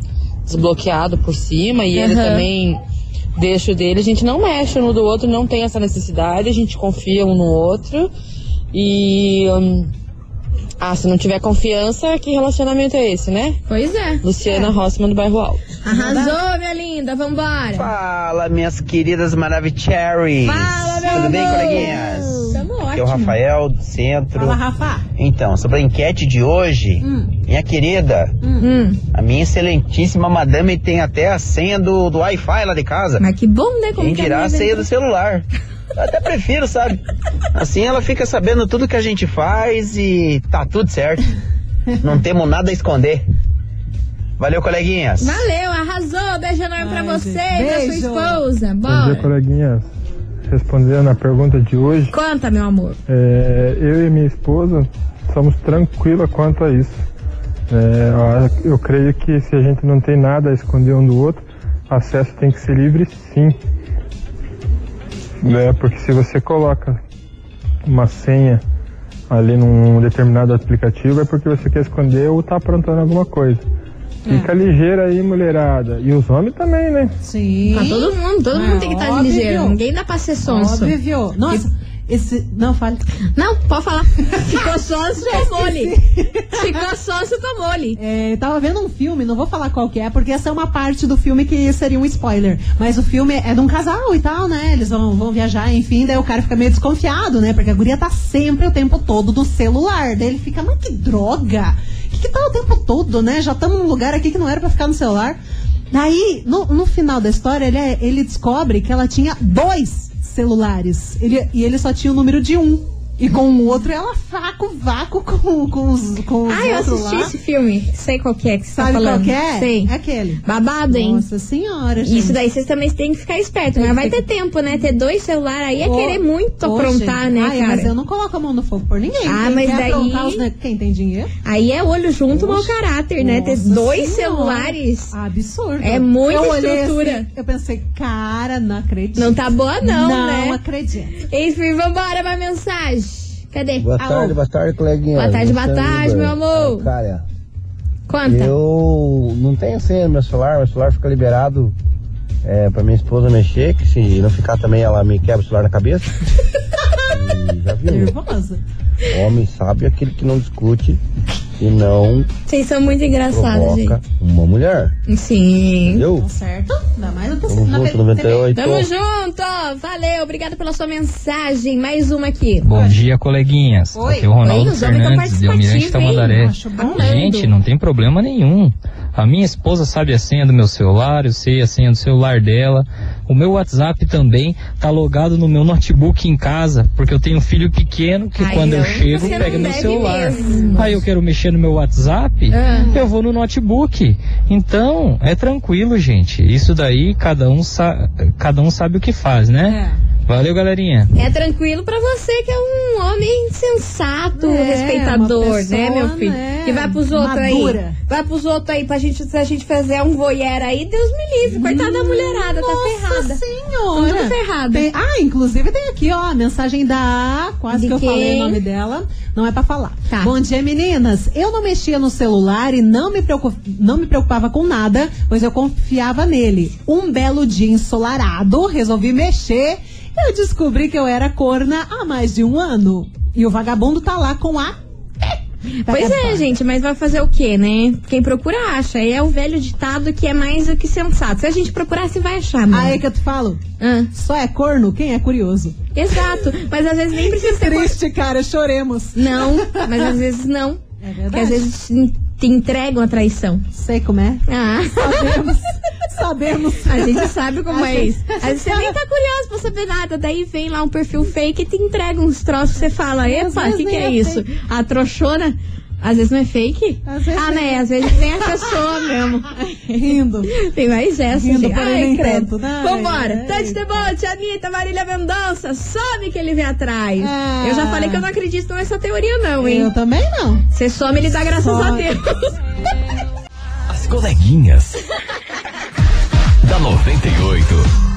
desbloqueado 0.44 1.16
por 1.18 1.34
cima 1.34 1.86
e 1.86 1.98
ele 1.98 2.12
Aham. 2.14 2.24
também 2.24 2.80
deixa 3.38 3.72
o 3.72 3.74
dele. 3.74 4.00
A 4.00 4.04
gente 4.04 4.24
não 4.24 4.42
mexe 4.42 4.78
um 4.78 4.86
no 4.86 4.92
do 4.92 5.02
outro, 5.02 5.28
não 5.28 5.46
tem 5.46 5.62
essa 5.62 5.78
necessidade, 5.80 6.48
a 6.48 6.52
gente 6.52 6.76
confia 6.76 7.24
um 7.24 7.34
no 7.34 7.44
outro. 7.44 8.10
E. 8.74 9.46
hum, 9.50 9.86
ah, 10.80 10.94
se 10.94 11.06
não 11.08 11.18
tiver 11.18 11.40
confiança, 11.40 12.18
que 12.18 12.30
relacionamento 12.30 12.96
é 12.96 13.10
esse, 13.12 13.30
né? 13.30 13.54
Pois 13.66 13.94
é. 13.94 14.20
Luciana 14.22 14.70
Rossman 14.70 15.08
do 15.08 15.14
Bairro 15.14 15.38
Alto. 15.40 15.60
Arrasou, 15.84 16.58
minha 16.58 16.74
linda. 16.74 17.16
Vambora. 17.16 17.74
Fala, 17.74 18.48
minhas 18.48 18.80
queridas 18.80 19.34
Maravicheries. 19.34 20.46
Fala, 20.46 21.00
meu 21.00 21.10
Tudo 21.22 21.30
bem, 21.30 21.46
amor? 21.46 21.58
coleguinhas? 21.58 22.27
Aqui 22.92 23.00
é 23.00 23.02
o. 23.02 23.06
Rafael, 23.06 23.68
do 23.68 23.82
centro. 23.82 24.40
Fala, 24.40 24.54
Rafa. 24.54 25.00
Então, 25.18 25.56
sobre 25.56 25.78
a 25.78 25.80
enquete 25.80 26.26
de 26.26 26.42
hoje, 26.42 27.00
minha 27.46 27.62
querida, 27.62 28.30
Hum. 28.42 28.96
a 29.14 29.22
minha 29.22 29.42
excelentíssima 29.42 30.28
madame 30.28 30.78
tem 30.78 31.00
até 31.00 31.32
a 31.32 31.38
senha 31.38 31.78
do, 31.78 32.10
do 32.10 32.18
Wi-Fi 32.18 32.64
lá 32.64 32.74
de 32.74 32.84
casa. 32.84 33.18
Mas 33.20 33.34
que 33.34 33.46
bom, 33.46 33.80
né? 33.80 33.92
Como 33.92 34.06
Quem 34.06 34.14
que 34.14 34.22
dirá 34.22 34.44
a 34.44 34.48
senha 34.50 34.76
do 34.76 34.84
celular. 34.84 35.42
Eu 35.96 36.02
até 36.02 36.20
prefiro, 36.20 36.68
sabe? 36.68 37.00
Assim 37.54 37.82
ela 37.84 38.02
fica 38.02 38.26
sabendo 38.26 38.66
tudo 38.66 38.86
que 38.86 38.94
a 38.96 39.00
gente 39.00 39.26
faz 39.26 39.96
e 39.96 40.40
tá 40.50 40.64
tudo 40.66 40.90
certo. 40.90 41.22
Não 42.04 42.18
temos 42.18 42.48
nada 42.48 42.70
a 42.70 42.72
esconder. 42.72 43.24
Valeu, 44.38 44.62
coleguinhas. 44.62 45.24
Valeu, 45.24 45.70
arrasou. 45.72 46.38
Beijo 46.40 46.62
enorme 46.62 46.86
pra 46.90 47.00
Ai, 47.00 47.06
você 47.06 47.32
gente, 47.32 47.62
e 47.62 47.66
pra 47.66 47.80
sua 47.80 47.94
esposa. 47.94 48.74
Bom 48.74 48.88
dia, 48.88 48.98
Bora. 49.06 49.16
coleguinhas. 49.16 49.82
Respondendo 50.50 51.08
a 51.10 51.14
pergunta 51.14 51.60
de 51.60 51.76
hoje, 51.76 52.10
Conta, 52.10 52.50
meu 52.50 52.64
amor. 52.64 52.94
é, 53.08 53.76
eu 53.80 54.06
e 54.06 54.10
minha 54.10 54.26
esposa 54.26 54.88
somos 55.34 55.54
tranquilas 55.56 56.30
quanto 56.30 56.64
a 56.64 56.70
isso. 56.70 56.94
É, 57.70 58.50
eu 58.66 58.78
creio 58.78 59.12
que 59.12 59.40
se 59.40 59.54
a 59.54 59.60
gente 59.60 59.84
não 59.84 60.00
tem 60.00 60.16
nada 60.16 60.48
a 60.50 60.54
esconder 60.54 60.94
um 60.94 61.06
do 61.06 61.16
outro, 61.18 61.42
acesso 61.90 62.32
tem 62.36 62.50
que 62.50 62.58
ser 62.58 62.74
livre 62.74 63.06
sim. 63.06 63.50
Né? 65.42 65.72
Porque 65.74 65.98
se 65.98 66.12
você 66.12 66.40
coloca 66.40 66.98
uma 67.86 68.06
senha 68.06 68.58
ali 69.28 69.56
num 69.56 70.00
determinado 70.00 70.54
aplicativo 70.54 71.20
é 71.20 71.24
porque 71.24 71.48
você 71.48 71.68
quer 71.68 71.80
esconder 71.80 72.28
ou 72.30 72.42
tá 72.42 72.56
aprontando 72.56 73.00
alguma 73.00 73.26
coisa. 73.26 73.60
Fica 74.24 74.52
ligeira 74.52 75.06
aí, 75.06 75.22
mulherada. 75.22 76.00
E 76.02 76.12
os 76.12 76.28
homens 76.28 76.54
também, 76.54 76.90
né? 76.90 77.08
Sim. 77.20 77.72
Pra 77.74 77.84
todo 77.84 78.14
mundo, 78.16 78.42
todo 78.42 78.56
É, 78.62 78.68
mundo 78.68 78.80
tem 78.80 78.88
que 78.90 78.94
estar 78.94 79.06
de 79.06 79.12
óbvio. 79.12 79.32
ligeiro. 79.32 79.68
Ninguém 79.68 79.92
dá 79.92 80.04
pra 80.04 80.18
ser 80.18 80.36
sonso. 80.36 80.84
Óbvio. 80.84 81.32
Nossa, 81.36 81.72
esse... 82.08 82.46
Não, 82.56 82.74
fale. 82.74 82.98
Não, 83.36 83.54
pode 83.56 83.84
falar. 83.84 84.04
Ficou 84.48 84.78
sonso, 84.78 85.24
tomou-lhe. 85.48 85.96
Ficou 86.60 86.96
sonso, 86.96 87.34
tomou-lhe. 87.40 87.96
É, 88.00 88.32
eu 88.32 88.36
tava 88.36 88.58
vendo 88.60 88.80
um 88.84 88.88
filme, 88.88 89.24
não 89.24 89.34
vou 89.36 89.46
falar 89.46 89.70
qual 89.70 89.88
que 89.88 90.00
é, 90.00 90.10
porque 90.10 90.32
essa 90.32 90.48
é 90.48 90.52
uma 90.52 90.66
parte 90.66 91.06
do 91.06 91.16
filme 91.16 91.44
que 91.46 91.72
seria 91.72 91.98
um 91.98 92.04
spoiler. 92.04 92.58
Mas 92.78 92.98
o 92.98 93.02
filme 93.02 93.34
é 93.34 93.54
de 93.54 93.60
um 93.60 93.66
casal 93.66 94.14
e 94.14 94.20
tal, 94.20 94.46
né? 94.48 94.72
Eles 94.74 94.90
vão, 94.90 95.14
vão 95.16 95.32
viajar, 95.32 95.72
enfim, 95.72 96.04
daí 96.04 96.16
o 96.18 96.22
cara 96.22 96.42
fica 96.42 96.56
meio 96.56 96.70
desconfiado, 96.70 97.40
né? 97.40 97.52
Porque 97.54 97.70
a 97.70 97.74
guria 97.74 97.96
tá 97.96 98.10
sempre 98.10 98.66
o 98.66 98.70
tempo 98.70 98.98
todo 98.98 99.32
no 99.32 99.44
celular. 99.44 100.16
Daí 100.16 100.28
ele 100.28 100.38
fica, 100.38 100.62
mas 100.62 100.76
que 100.78 100.92
droga! 100.92 101.74
Que 102.20 102.26
que 102.26 102.28
tá 102.28 102.40
o 102.46 102.50
tempo 102.50 102.76
todo, 102.84 103.22
né? 103.22 103.40
Já 103.40 103.52
estamos 103.52 103.78
num 103.78 103.86
lugar 103.86 104.12
aqui 104.14 104.30
que 104.30 104.38
não 104.38 104.48
era 104.48 104.60
pra 104.60 104.70
ficar 104.70 104.86
no 104.88 104.94
celular. 104.94 105.38
Daí, 105.92 106.42
no, 106.44 106.64
no 106.66 106.84
final 106.84 107.20
da 107.20 107.30
história, 107.30 107.64
ele, 107.66 107.78
é- 107.78 107.98
ele 108.00 108.24
descobre 108.24 108.80
que 108.80 108.92
ela 108.92 109.06
tinha 109.08 109.36
dois 109.40 110.10
celulares. 110.20 111.16
Ele, 111.20 111.48
e 111.54 111.62
ele 111.64 111.78
só 111.78 111.92
tinha 111.92 112.12
o 112.12 112.16
número 112.16 112.42
de 112.42 112.56
um. 112.56 112.84
E 113.18 113.28
com 113.28 113.50
o 113.50 113.66
outro 113.66 113.90
ela 113.92 114.14
vácuo, 114.30 114.70
vácuo 114.80 115.22
com, 115.24 115.68
com 115.68 115.90
os, 115.90 116.18
com 116.24 116.46
os 116.46 116.52
Ah, 116.54 116.66
eu 116.68 116.76
assisti 116.76 117.14
lá. 117.16 117.20
esse 117.22 117.38
filme. 117.38 117.90
Sei 117.94 118.18
qual 118.20 118.32
que 118.34 118.48
é 118.48 118.58
que 118.58 118.64
você 118.66 118.74
Sabe 118.74 118.92
tá 118.92 118.98
falando. 118.98 119.14
qual 119.16 119.24
que 119.24 119.30
é? 119.32 119.58
Sei. 119.58 119.88
Aquele. 119.90 120.34
Babado, 120.46 120.96
hein? 120.96 121.14
Nossa 121.14 121.38
senhora, 121.38 122.04
gente. 122.04 122.18
Isso 122.18 122.32
daí 122.32 122.48
vocês 122.48 122.64
também 122.64 122.88
têm 122.90 123.12
que 123.12 123.18
ficar 123.18 123.38
esperto, 123.40 123.80
mas 123.80 123.92
vai 123.94 124.08
ter 124.08 124.22
tempo, 124.22 124.60
né? 124.60 124.78
Ter 124.78 124.92
dois 124.92 125.22
celulares 125.22 125.66
aí 125.66 125.82
é 125.82 125.88
querer 125.88 126.18
muito 126.20 126.64
ô, 126.64 126.76
aprontar, 126.76 127.24
gente. 127.24 127.32
né, 127.34 127.46
Ai, 127.50 127.58
cara? 127.58 127.76
mas 127.76 127.84
eu 127.84 127.94
não 127.94 128.04
coloco 128.06 128.36
a 128.36 128.40
mão 128.40 128.52
no 128.52 128.62
fogo 128.62 128.86
por 128.88 129.00
ninguém. 129.00 129.26
Ah, 129.26 129.46
Quem 129.46 129.54
mas 129.54 129.68
daí- 129.68 130.50
Quem 130.60 130.76
tem 130.78 130.92
dinheiro? 130.92 131.28
Aí 131.44 131.72
é 131.72 131.82
olho 131.82 132.12
junto, 132.12 132.46
mau 132.46 132.58
Oxe, 132.58 132.68
caráter, 132.68 133.24
né? 133.24 133.40
Ter 133.40 133.56
dois 133.56 134.10
senhora. 134.10 134.36
celulares. 134.36 135.12
Absurdo. 135.12 135.82
É 135.82 135.98
muita 135.98 136.40
eu 136.40 136.54
estrutura. 136.54 137.16
assim, 137.16 137.26
eu 137.36 137.44
pensei, 137.44 137.82
cara, 137.96 138.60
não 138.60 138.78
acredito. 138.78 139.18
Não 139.18 139.34
tá 139.34 139.50
boa, 139.50 139.80
não, 139.80 140.08
não 140.08 140.26
né? 140.26 140.50
acredito. 140.52 141.28
Enfim, 141.34 141.74
vambora 141.74 142.22
pra 142.22 142.36
mensagem. 142.36 143.07
Cadê? 143.52 143.80
Boa 143.80 143.96
Alô? 143.98 144.08
tarde, 144.08 144.34
boa 144.34 144.46
tarde, 144.46 144.74
coleguinha. 144.74 145.16
Boa 145.18 145.30
tarde, 145.30 145.52
boa 145.52 145.68
tarde, 145.68 146.14
meu 146.14 146.28
amor. 146.28 146.82
Cara, 146.82 147.24
Conta. 148.06 148.44
eu 148.44 149.34
não 149.36 149.56
tenho 149.56 149.80
senha 149.80 150.04
no 150.04 150.14
meu 150.14 150.22
celular, 150.22 150.58
meu 150.58 150.66
celular 150.66 150.92
fica 150.92 151.08
liberado 151.08 151.72
é, 152.44 152.70
pra 152.70 152.82
minha 152.82 152.96
esposa 152.96 153.30
mexer, 153.30 153.74
que 153.74 153.86
se 153.86 154.20
não 154.20 154.30
ficar 154.30 154.58
também 154.58 154.82
ela 154.82 155.02
me 155.02 155.18
quebra 155.18 155.40
o 155.40 155.42
celular 155.42 155.62
na 155.62 155.70
cabeça. 155.70 156.04
e 157.54 157.60
já 157.60 157.74
viu? 157.74 157.92
Nervosa. 157.92 158.58
Homem 159.24 159.46
sabe 159.46 159.86
aquele 159.86 160.10
que 160.10 160.24
não 160.24 160.38
discute 160.38 160.98
e 161.60 161.66
não 161.66 162.24
Vocês 162.46 162.66
são 162.66 162.80
muito 162.80 163.02
engraçados, 163.02 163.74
gente. 163.74 163.92
uma 164.20 164.46
mulher. 164.46 164.92
Sim. 165.16 165.88
Entendeu? 165.90 166.20
Tá 166.22 166.28
certo? 166.28 166.72
Ainda 166.94 167.10
mais 167.12 167.30
no 167.30 167.40
Tamo 167.40 167.66
na 167.66 167.78
junto, 167.78 167.90
TV. 167.90 167.98
98. 167.98 168.56
Tamo 168.56 168.82
junto! 168.82 169.78
Valeu, 169.80 170.22
obrigada 170.22 170.56
pela 170.56 170.72
sua 170.72 170.86
mensagem. 170.86 171.78
Mais 171.78 172.10
uma 172.10 172.28
aqui. 172.28 172.60
Bom 172.60 172.86
dia, 172.86 173.18
coleguinhas. 173.18 173.96
Oi. 173.96 174.16
Aqui 174.16 174.26
é 174.26 174.28
o 174.28 174.32
Ronaldo 174.32 174.70
Oi, 174.70 174.76
tão 174.76 174.88
Fernandes, 174.88 175.38
de 175.38 175.48
Almirante? 175.48 175.90
Tamandaré. 175.90 176.48
Gente, 177.12 177.46
não 177.46 177.60
tem 177.60 177.76
problema 177.78 178.22
nenhum. 178.22 178.70
A 179.12 179.26
minha 179.26 179.44
esposa 179.44 179.84
sabe 179.84 180.12
a 180.14 180.18
senha 180.18 180.46
do 180.46 180.52
meu 180.52 180.68
celular, 180.68 181.24
eu 181.26 181.32
sei 181.32 181.60
a 181.60 181.66
senha 181.66 181.90
do 181.90 181.96
celular 181.96 182.40
dela. 182.40 182.84
O 183.28 183.34
meu 183.34 183.52
WhatsApp 183.52 184.06
também 184.06 184.56
tá 184.80 184.90
logado 184.90 185.36
no 185.36 185.46
meu 185.46 185.62
notebook 185.64 186.28
em 186.28 186.36
casa, 186.36 186.88
porque 186.96 187.12
eu 187.12 187.20
tenho 187.20 187.38
um 187.38 187.40
filho 187.40 187.70
pequeno 187.70 188.30
que 188.30 188.42
Ai, 188.42 188.54
quando 188.54 188.72
eu 188.72 188.78
não, 188.80 188.86
chego 188.86 189.28
pega 189.28 189.58
meu 189.58 189.72
celular. 189.72 190.30
mesmo. 190.30 190.80
Aí 190.80 190.92
eu 190.94 191.02
quero 191.02 191.20
mexer 191.22 191.52
no 191.52 191.58
meu 191.58 191.72
WhatsApp, 191.74 192.50
Ah. 192.52 192.86
eu 192.94 193.06
vou 193.06 193.22
no 193.22 193.32
notebook. 193.32 194.16
Então, 194.48 195.18
é 195.20 195.34
tranquilo, 195.34 195.98
gente. 195.98 196.42
Isso 196.42 196.74
daí 196.74 197.14
cada 197.14 197.50
um, 197.50 197.62
sa 197.62 198.08
cada 198.38 198.62
um 198.62 198.70
sabe 198.70 198.96
o 198.96 199.00
que 199.00 199.12
faz, 199.12 199.48
né? 199.48 199.92
Valeu, 200.26 200.52
galerinha. 200.54 201.08
É 201.16 201.30
tranquilo 201.30 201.82
pra 201.84 201.98
você 201.98 202.42
que 202.42 202.50
é 202.50 202.58
um 202.58 202.87
sensato, 203.98 204.46
É, 204.46 204.62
respeitador, 204.62 205.56
pessoa, 205.56 205.62
né, 205.78 205.90
meu 205.90 206.08
filho? 206.16 206.30
né, 206.32 206.64
E 206.68 206.72
vai 206.72 206.88
pros 206.90 207.10
outros 207.10 207.34
madura. 207.34 207.80
aí. 207.88 208.06
Vai 208.08 208.24
pros 208.24 208.44
outros 208.44 208.70
aí 208.70 208.84
pra 208.84 208.98
gente, 208.98 209.24
se 209.24 209.36
a 209.36 209.44
gente 209.44 209.64
fizer 209.64 210.02
um 210.02 210.14
voyeur 210.16 210.62
aí, 210.62 210.84
Deus 210.86 211.10
me 211.12 211.42
livre. 211.44 211.60
Coitada 211.60 211.92
da 211.92 212.04
mulherada, 212.04 212.60
tá 212.60 212.72
ferrada. 212.88 213.34
Senhora. 213.34 214.12
Tudo 214.14 214.28
ferrada. 214.28 214.72
Tem- 214.78 214.92
ah, 214.94 215.20
inclusive 215.20 215.70
tem 215.72 215.88
aqui, 215.88 216.10
ó, 216.12 216.20
a 216.30 216.34
mensagem 216.34 216.86
da. 216.86 217.52
Quase 217.60 217.82
De 217.82 217.86
que 217.88 217.92
eu 217.94 217.98
quem? 218.00 218.08
falei 218.08 218.36
o 218.40 218.44
nome 218.44 218.60
dela. 218.60 219.06
Não 219.34 219.46
é 219.46 219.52
pra 219.52 219.62
falar. 219.62 219.92
Tá. 220.10 220.22
Bom 220.22 220.40
dia, 220.40 220.60
meninas. 220.62 221.28
Eu 221.34 221.52
não 221.52 221.62
mexia 221.62 221.98
no 221.98 222.10
celular 222.10 222.74
e 222.74 222.82
não 222.82 223.12
me, 223.12 223.22
preocup... 223.22 223.54
não 223.78 223.96
me 223.96 224.06
preocupava 224.06 224.50
com 224.50 224.64
nada, 224.64 225.08
pois 225.28 225.42
eu 225.42 225.50
confiava 225.52 226.26
nele. 226.26 226.72
Um 226.88 227.12
belo 227.12 227.46
dia 227.46 227.70
ensolarado, 227.70 228.66
resolvi 228.66 229.12
mexer. 229.12 229.78
Eu 230.16 230.34
descobri 230.34 230.88
que 230.88 230.98
eu 230.98 231.06
era 231.06 231.28
corna 231.30 231.86
há 231.90 232.04
mais 232.04 232.34
de 232.34 232.44
um 232.44 232.58
ano. 232.58 233.10
E 233.34 233.46
o 233.46 233.50
vagabundo 233.50 234.00
tá 234.00 234.16
lá 234.16 234.34
com 234.34 234.58
a. 234.58 234.76
Pois 235.84 236.10
é, 236.10 236.36
gente, 236.36 236.62
mas 236.62 236.82
vai 236.82 236.94
fazer 236.94 237.20
o 237.20 237.28
quê, 237.28 237.58
né? 237.58 237.94
Quem 238.06 238.22
procura 238.22 238.56
acha. 238.76 239.00
E 239.00 239.12
é 239.12 239.22
o 239.22 239.28
velho 239.28 239.60
ditado 239.60 240.12
que 240.12 240.26
é 240.26 240.32
mais 240.32 240.68
do 240.68 240.76
que 240.76 240.86
sensato. 240.86 241.40
Se 241.40 241.46
a 241.46 241.50
gente 241.50 241.72
procurar, 241.72 242.08
você 242.08 242.20
vai 242.20 242.36
achar, 242.36 242.66
mano. 242.66 242.76
Aí 242.76 242.94
é 242.94 242.98
que 242.98 243.06
eu 243.06 243.10
te 243.10 243.20
falo. 243.20 243.58
Só 244.12 244.36
é 244.36 244.46
corno 244.48 244.92
quem 244.92 245.14
é 245.14 245.18
curioso. 245.18 245.74
Exato. 245.94 246.52
Mas 246.70 246.86
às 246.86 246.96
vezes 246.96 247.12
nem 247.12 247.28
precisa 247.28 247.58
ser 247.58 247.70
Triste, 247.70 248.10
cara, 248.10 248.42
choremos. 248.42 249.14
Não, 249.16 249.56
mas 249.88 250.00
às 250.00 250.18
vezes 250.18 250.46
não. 250.46 250.78
É 251.02 251.06
Porque 251.08 251.20
verdade. 251.22 251.42
às 251.42 251.48
vezes 251.48 251.90
te- 252.38 252.46
entregam 252.46 253.02
a 253.02 253.08
traição. 253.08 253.60
Sei 253.72 254.00
como 254.00 254.20
é. 254.20 254.38
Ah. 254.48 254.80
Sabemos. 254.94 255.56
Sabemos. 256.18 256.74
A 256.86 256.98
gente 257.00 257.28
sabe 257.28 257.62
como 257.62 257.82
A 257.84 257.90
é 257.90 257.94
gente- 257.96 258.08
isso. 258.10 258.24
Às 258.28 258.42
vezes 258.42 258.62
você 258.62 258.74
nem 258.76 258.92
tá 258.92 259.06
curioso 259.06 259.48
pra 259.48 259.58
saber 259.58 259.86
nada. 259.86 260.18
Daí 260.18 260.44
vem 260.44 260.68
lá 260.68 260.82
um 260.82 260.88
perfil 260.88 261.24
fake 261.24 261.62
e 261.62 261.66
te 261.66 261.76
entrega 261.76 262.20
uns 262.20 262.42
troços 262.42 262.76
você 262.76 262.90
fala, 262.90 263.28
epa, 263.28 263.68
o 263.68 263.76
que, 263.76 263.84
que 263.84 263.94
é 263.96 264.04
é 264.04 264.10
isso? 264.10 264.44
A 264.68 264.82
trouxona. 264.82 265.56
Às 266.00 266.16
vezes 266.16 266.30
não 266.30 266.38
é 266.38 266.44
fake? 266.44 267.02
Às 267.04 267.24
vezes 267.24 267.40
ah, 267.40 267.50
nem 267.50 267.64
né? 267.64 267.72
é. 267.72 267.78
Às 267.78 267.88
vezes 267.88 268.18
nem 268.18 268.34
a 268.34 268.38
pessoa 268.38 269.00
mesmo. 269.00 269.44
Rindo. 269.88 270.42
Tem 270.74 270.88
mais 270.88 271.18
essa, 271.18 271.44
Rindo, 271.44 271.60
gente. 271.60 271.74
porém 271.74 272.10
Ai, 272.10 272.16
credo. 272.16 272.60
Ai, 272.62 272.82
Vambora. 272.82 273.34
ai. 273.40 273.46
Tante 273.46 273.72
Debote, 273.74 274.26
Anitta, 274.26 274.70
Marília 274.70 275.04
Mendonça. 275.04 275.74
Some 275.74 276.30
que 276.30 276.38
ele 276.38 276.54
vem 276.54 276.64
atrás. 276.64 277.20
Ah. 277.24 277.64
Eu 277.68 277.74
já 277.74 277.86
falei 277.88 278.08
que 278.08 278.16
eu 278.16 278.20
não 278.20 278.28
acredito 278.28 278.72
nessa 278.74 278.98
teoria, 278.98 279.38
não, 279.38 279.66
hein? 279.66 279.80
Eu 279.80 279.92
também 279.92 280.22
não. 280.38 280.62
Você 280.70 280.88
some, 280.88 281.18
ele 281.18 281.30
dá 281.30 281.42
graças 281.42 281.64
Some. 281.64 281.82
a 281.82 281.90
Deus. 281.90 282.54
As 283.88 284.06
coleguinhas. 284.06 284.92
da 286.68 286.78
98. 286.78 288.07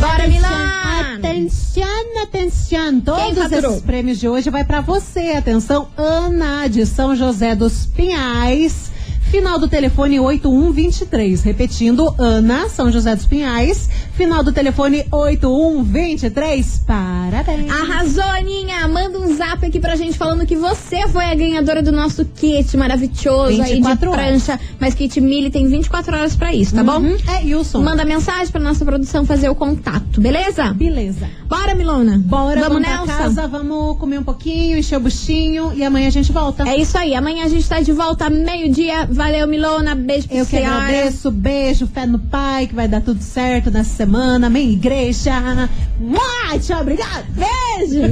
Bora, 0.00 0.26
Milão! 0.26 0.70
Atenção, 1.18 2.22
atenção. 2.22 3.00
Todos 3.00 3.52
esses 3.52 3.82
prêmios 3.82 4.18
de 4.18 4.26
hoje 4.28 4.48
vai 4.48 4.64
pra 4.64 4.80
você. 4.80 5.32
Atenção, 5.32 5.88
Ana 5.96 6.66
de 6.66 6.86
São 6.86 7.14
José 7.14 7.54
dos 7.54 7.84
Pinhais. 7.86 8.89
Final 9.30 9.60
do 9.60 9.68
telefone 9.68 10.18
8123. 10.18 11.42
Repetindo, 11.42 12.12
Ana, 12.18 12.68
São 12.68 12.90
José 12.90 13.14
dos 13.14 13.26
Pinhais. 13.26 13.88
Final 14.14 14.42
do 14.42 14.50
telefone 14.52 15.06
8123. 15.10 16.82
Parabéns. 16.84 17.70
Arrasou, 17.70 18.24
Aninha! 18.24 18.88
Manda 18.88 19.20
um 19.20 19.36
zap 19.36 19.64
aqui 19.64 19.78
pra 19.78 19.94
gente 19.94 20.18
falando 20.18 20.44
que 20.44 20.56
você 20.56 21.06
foi 21.08 21.26
a 21.26 21.34
ganhadora 21.34 21.80
do 21.80 21.92
nosso 21.92 22.24
kit 22.24 22.76
maravilhoso 22.76 23.62
aí 23.62 23.68
de 23.68 23.74
24 23.74 24.10
horas. 24.10 24.26
prancha. 24.26 24.60
Mas 24.80 24.94
kit 24.94 25.20
Mili 25.20 25.48
tem 25.48 25.66
24 25.68 26.16
horas 26.16 26.34
pra 26.34 26.52
isso, 26.52 26.74
tá 26.74 26.82
bom? 26.82 26.98
Uhum. 26.98 27.16
É, 27.28 27.44
e 27.44 27.54
o 27.54 27.62
som? 27.62 27.80
Manda 27.80 28.04
mensagem 28.04 28.48
pra 28.48 28.60
nossa 28.60 28.84
produção 28.84 29.24
fazer 29.24 29.48
o 29.48 29.54
contato, 29.54 30.20
beleza? 30.20 30.72
Beleza. 30.74 31.28
Bora, 31.48 31.74
Milona. 31.74 32.18
Bora, 32.18 32.60
vamos 32.60 32.82
vamos 32.82 33.06
nessa? 33.06 33.22
casa, 33.22 33.46
vamos 33.46 33.96
comer 33.96 34.18
um 34.18 34.24
pouquinho, 34.24 34.76
encher 34.76 34.96
o 34.96 35.00
buchinho 35.00 35.72
e 35.74 35.84
amanhã 35.84 36.08
a 36.08 36.10
gente 36.10 36.32
volta. 36.32 36.68
É 36.68 36.76
isso 36.76 36.98
aí. 36.98 37.14
Amanhã 37.14 37.44
a 37.44 37.48
gente 37.48 37.68
tá 37.68 37.80
de 37.80 37.92
volta 37.92 38.28
meio-dia. 38.28 39.06
Valeu, 39.20 39.46
Milona. 39.46 39.94
Beijo 39.94 40.26
pra 40.28 40.38
Eu 40.38 40.46
que 40.46 40.50
senhora. 40.56 40.76
agradeço, 40.76 41.30
beijo, 41.30 41.86
fé 41.86 42.06
no 42.06 42.18
pai, 42.18 42.66
que 42.66 42.74
vai 42.74 42.88
dar 42.88 43.02
tudo 43.02 43.22
certo 43.22 43.70
nessa 43.70 43.94
semana. 43.94 44.46
Amém, 44.46 44.70
igreja. 44.72 45.68
Mua, 46.00 46.58
tchau, 46.58 46.80
obrigado. 46.80 47.26
Beijo. 47.28 48.00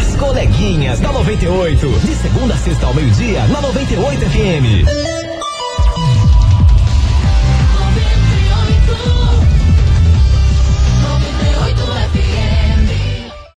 As 0.00 0.16
coleguinhas 0.16 0.98
da 0.98 1.12
98. 1.12 1.88
De 2.00 2.14
segunda 2.14 2.54
a 2.54 2.56
sexta 2.56 2.86
ao 2.86 2.94
meio-dia, 2.94 3.46
na 3.48 3.60
98 3.60 4.20
FM. 4.30 5.27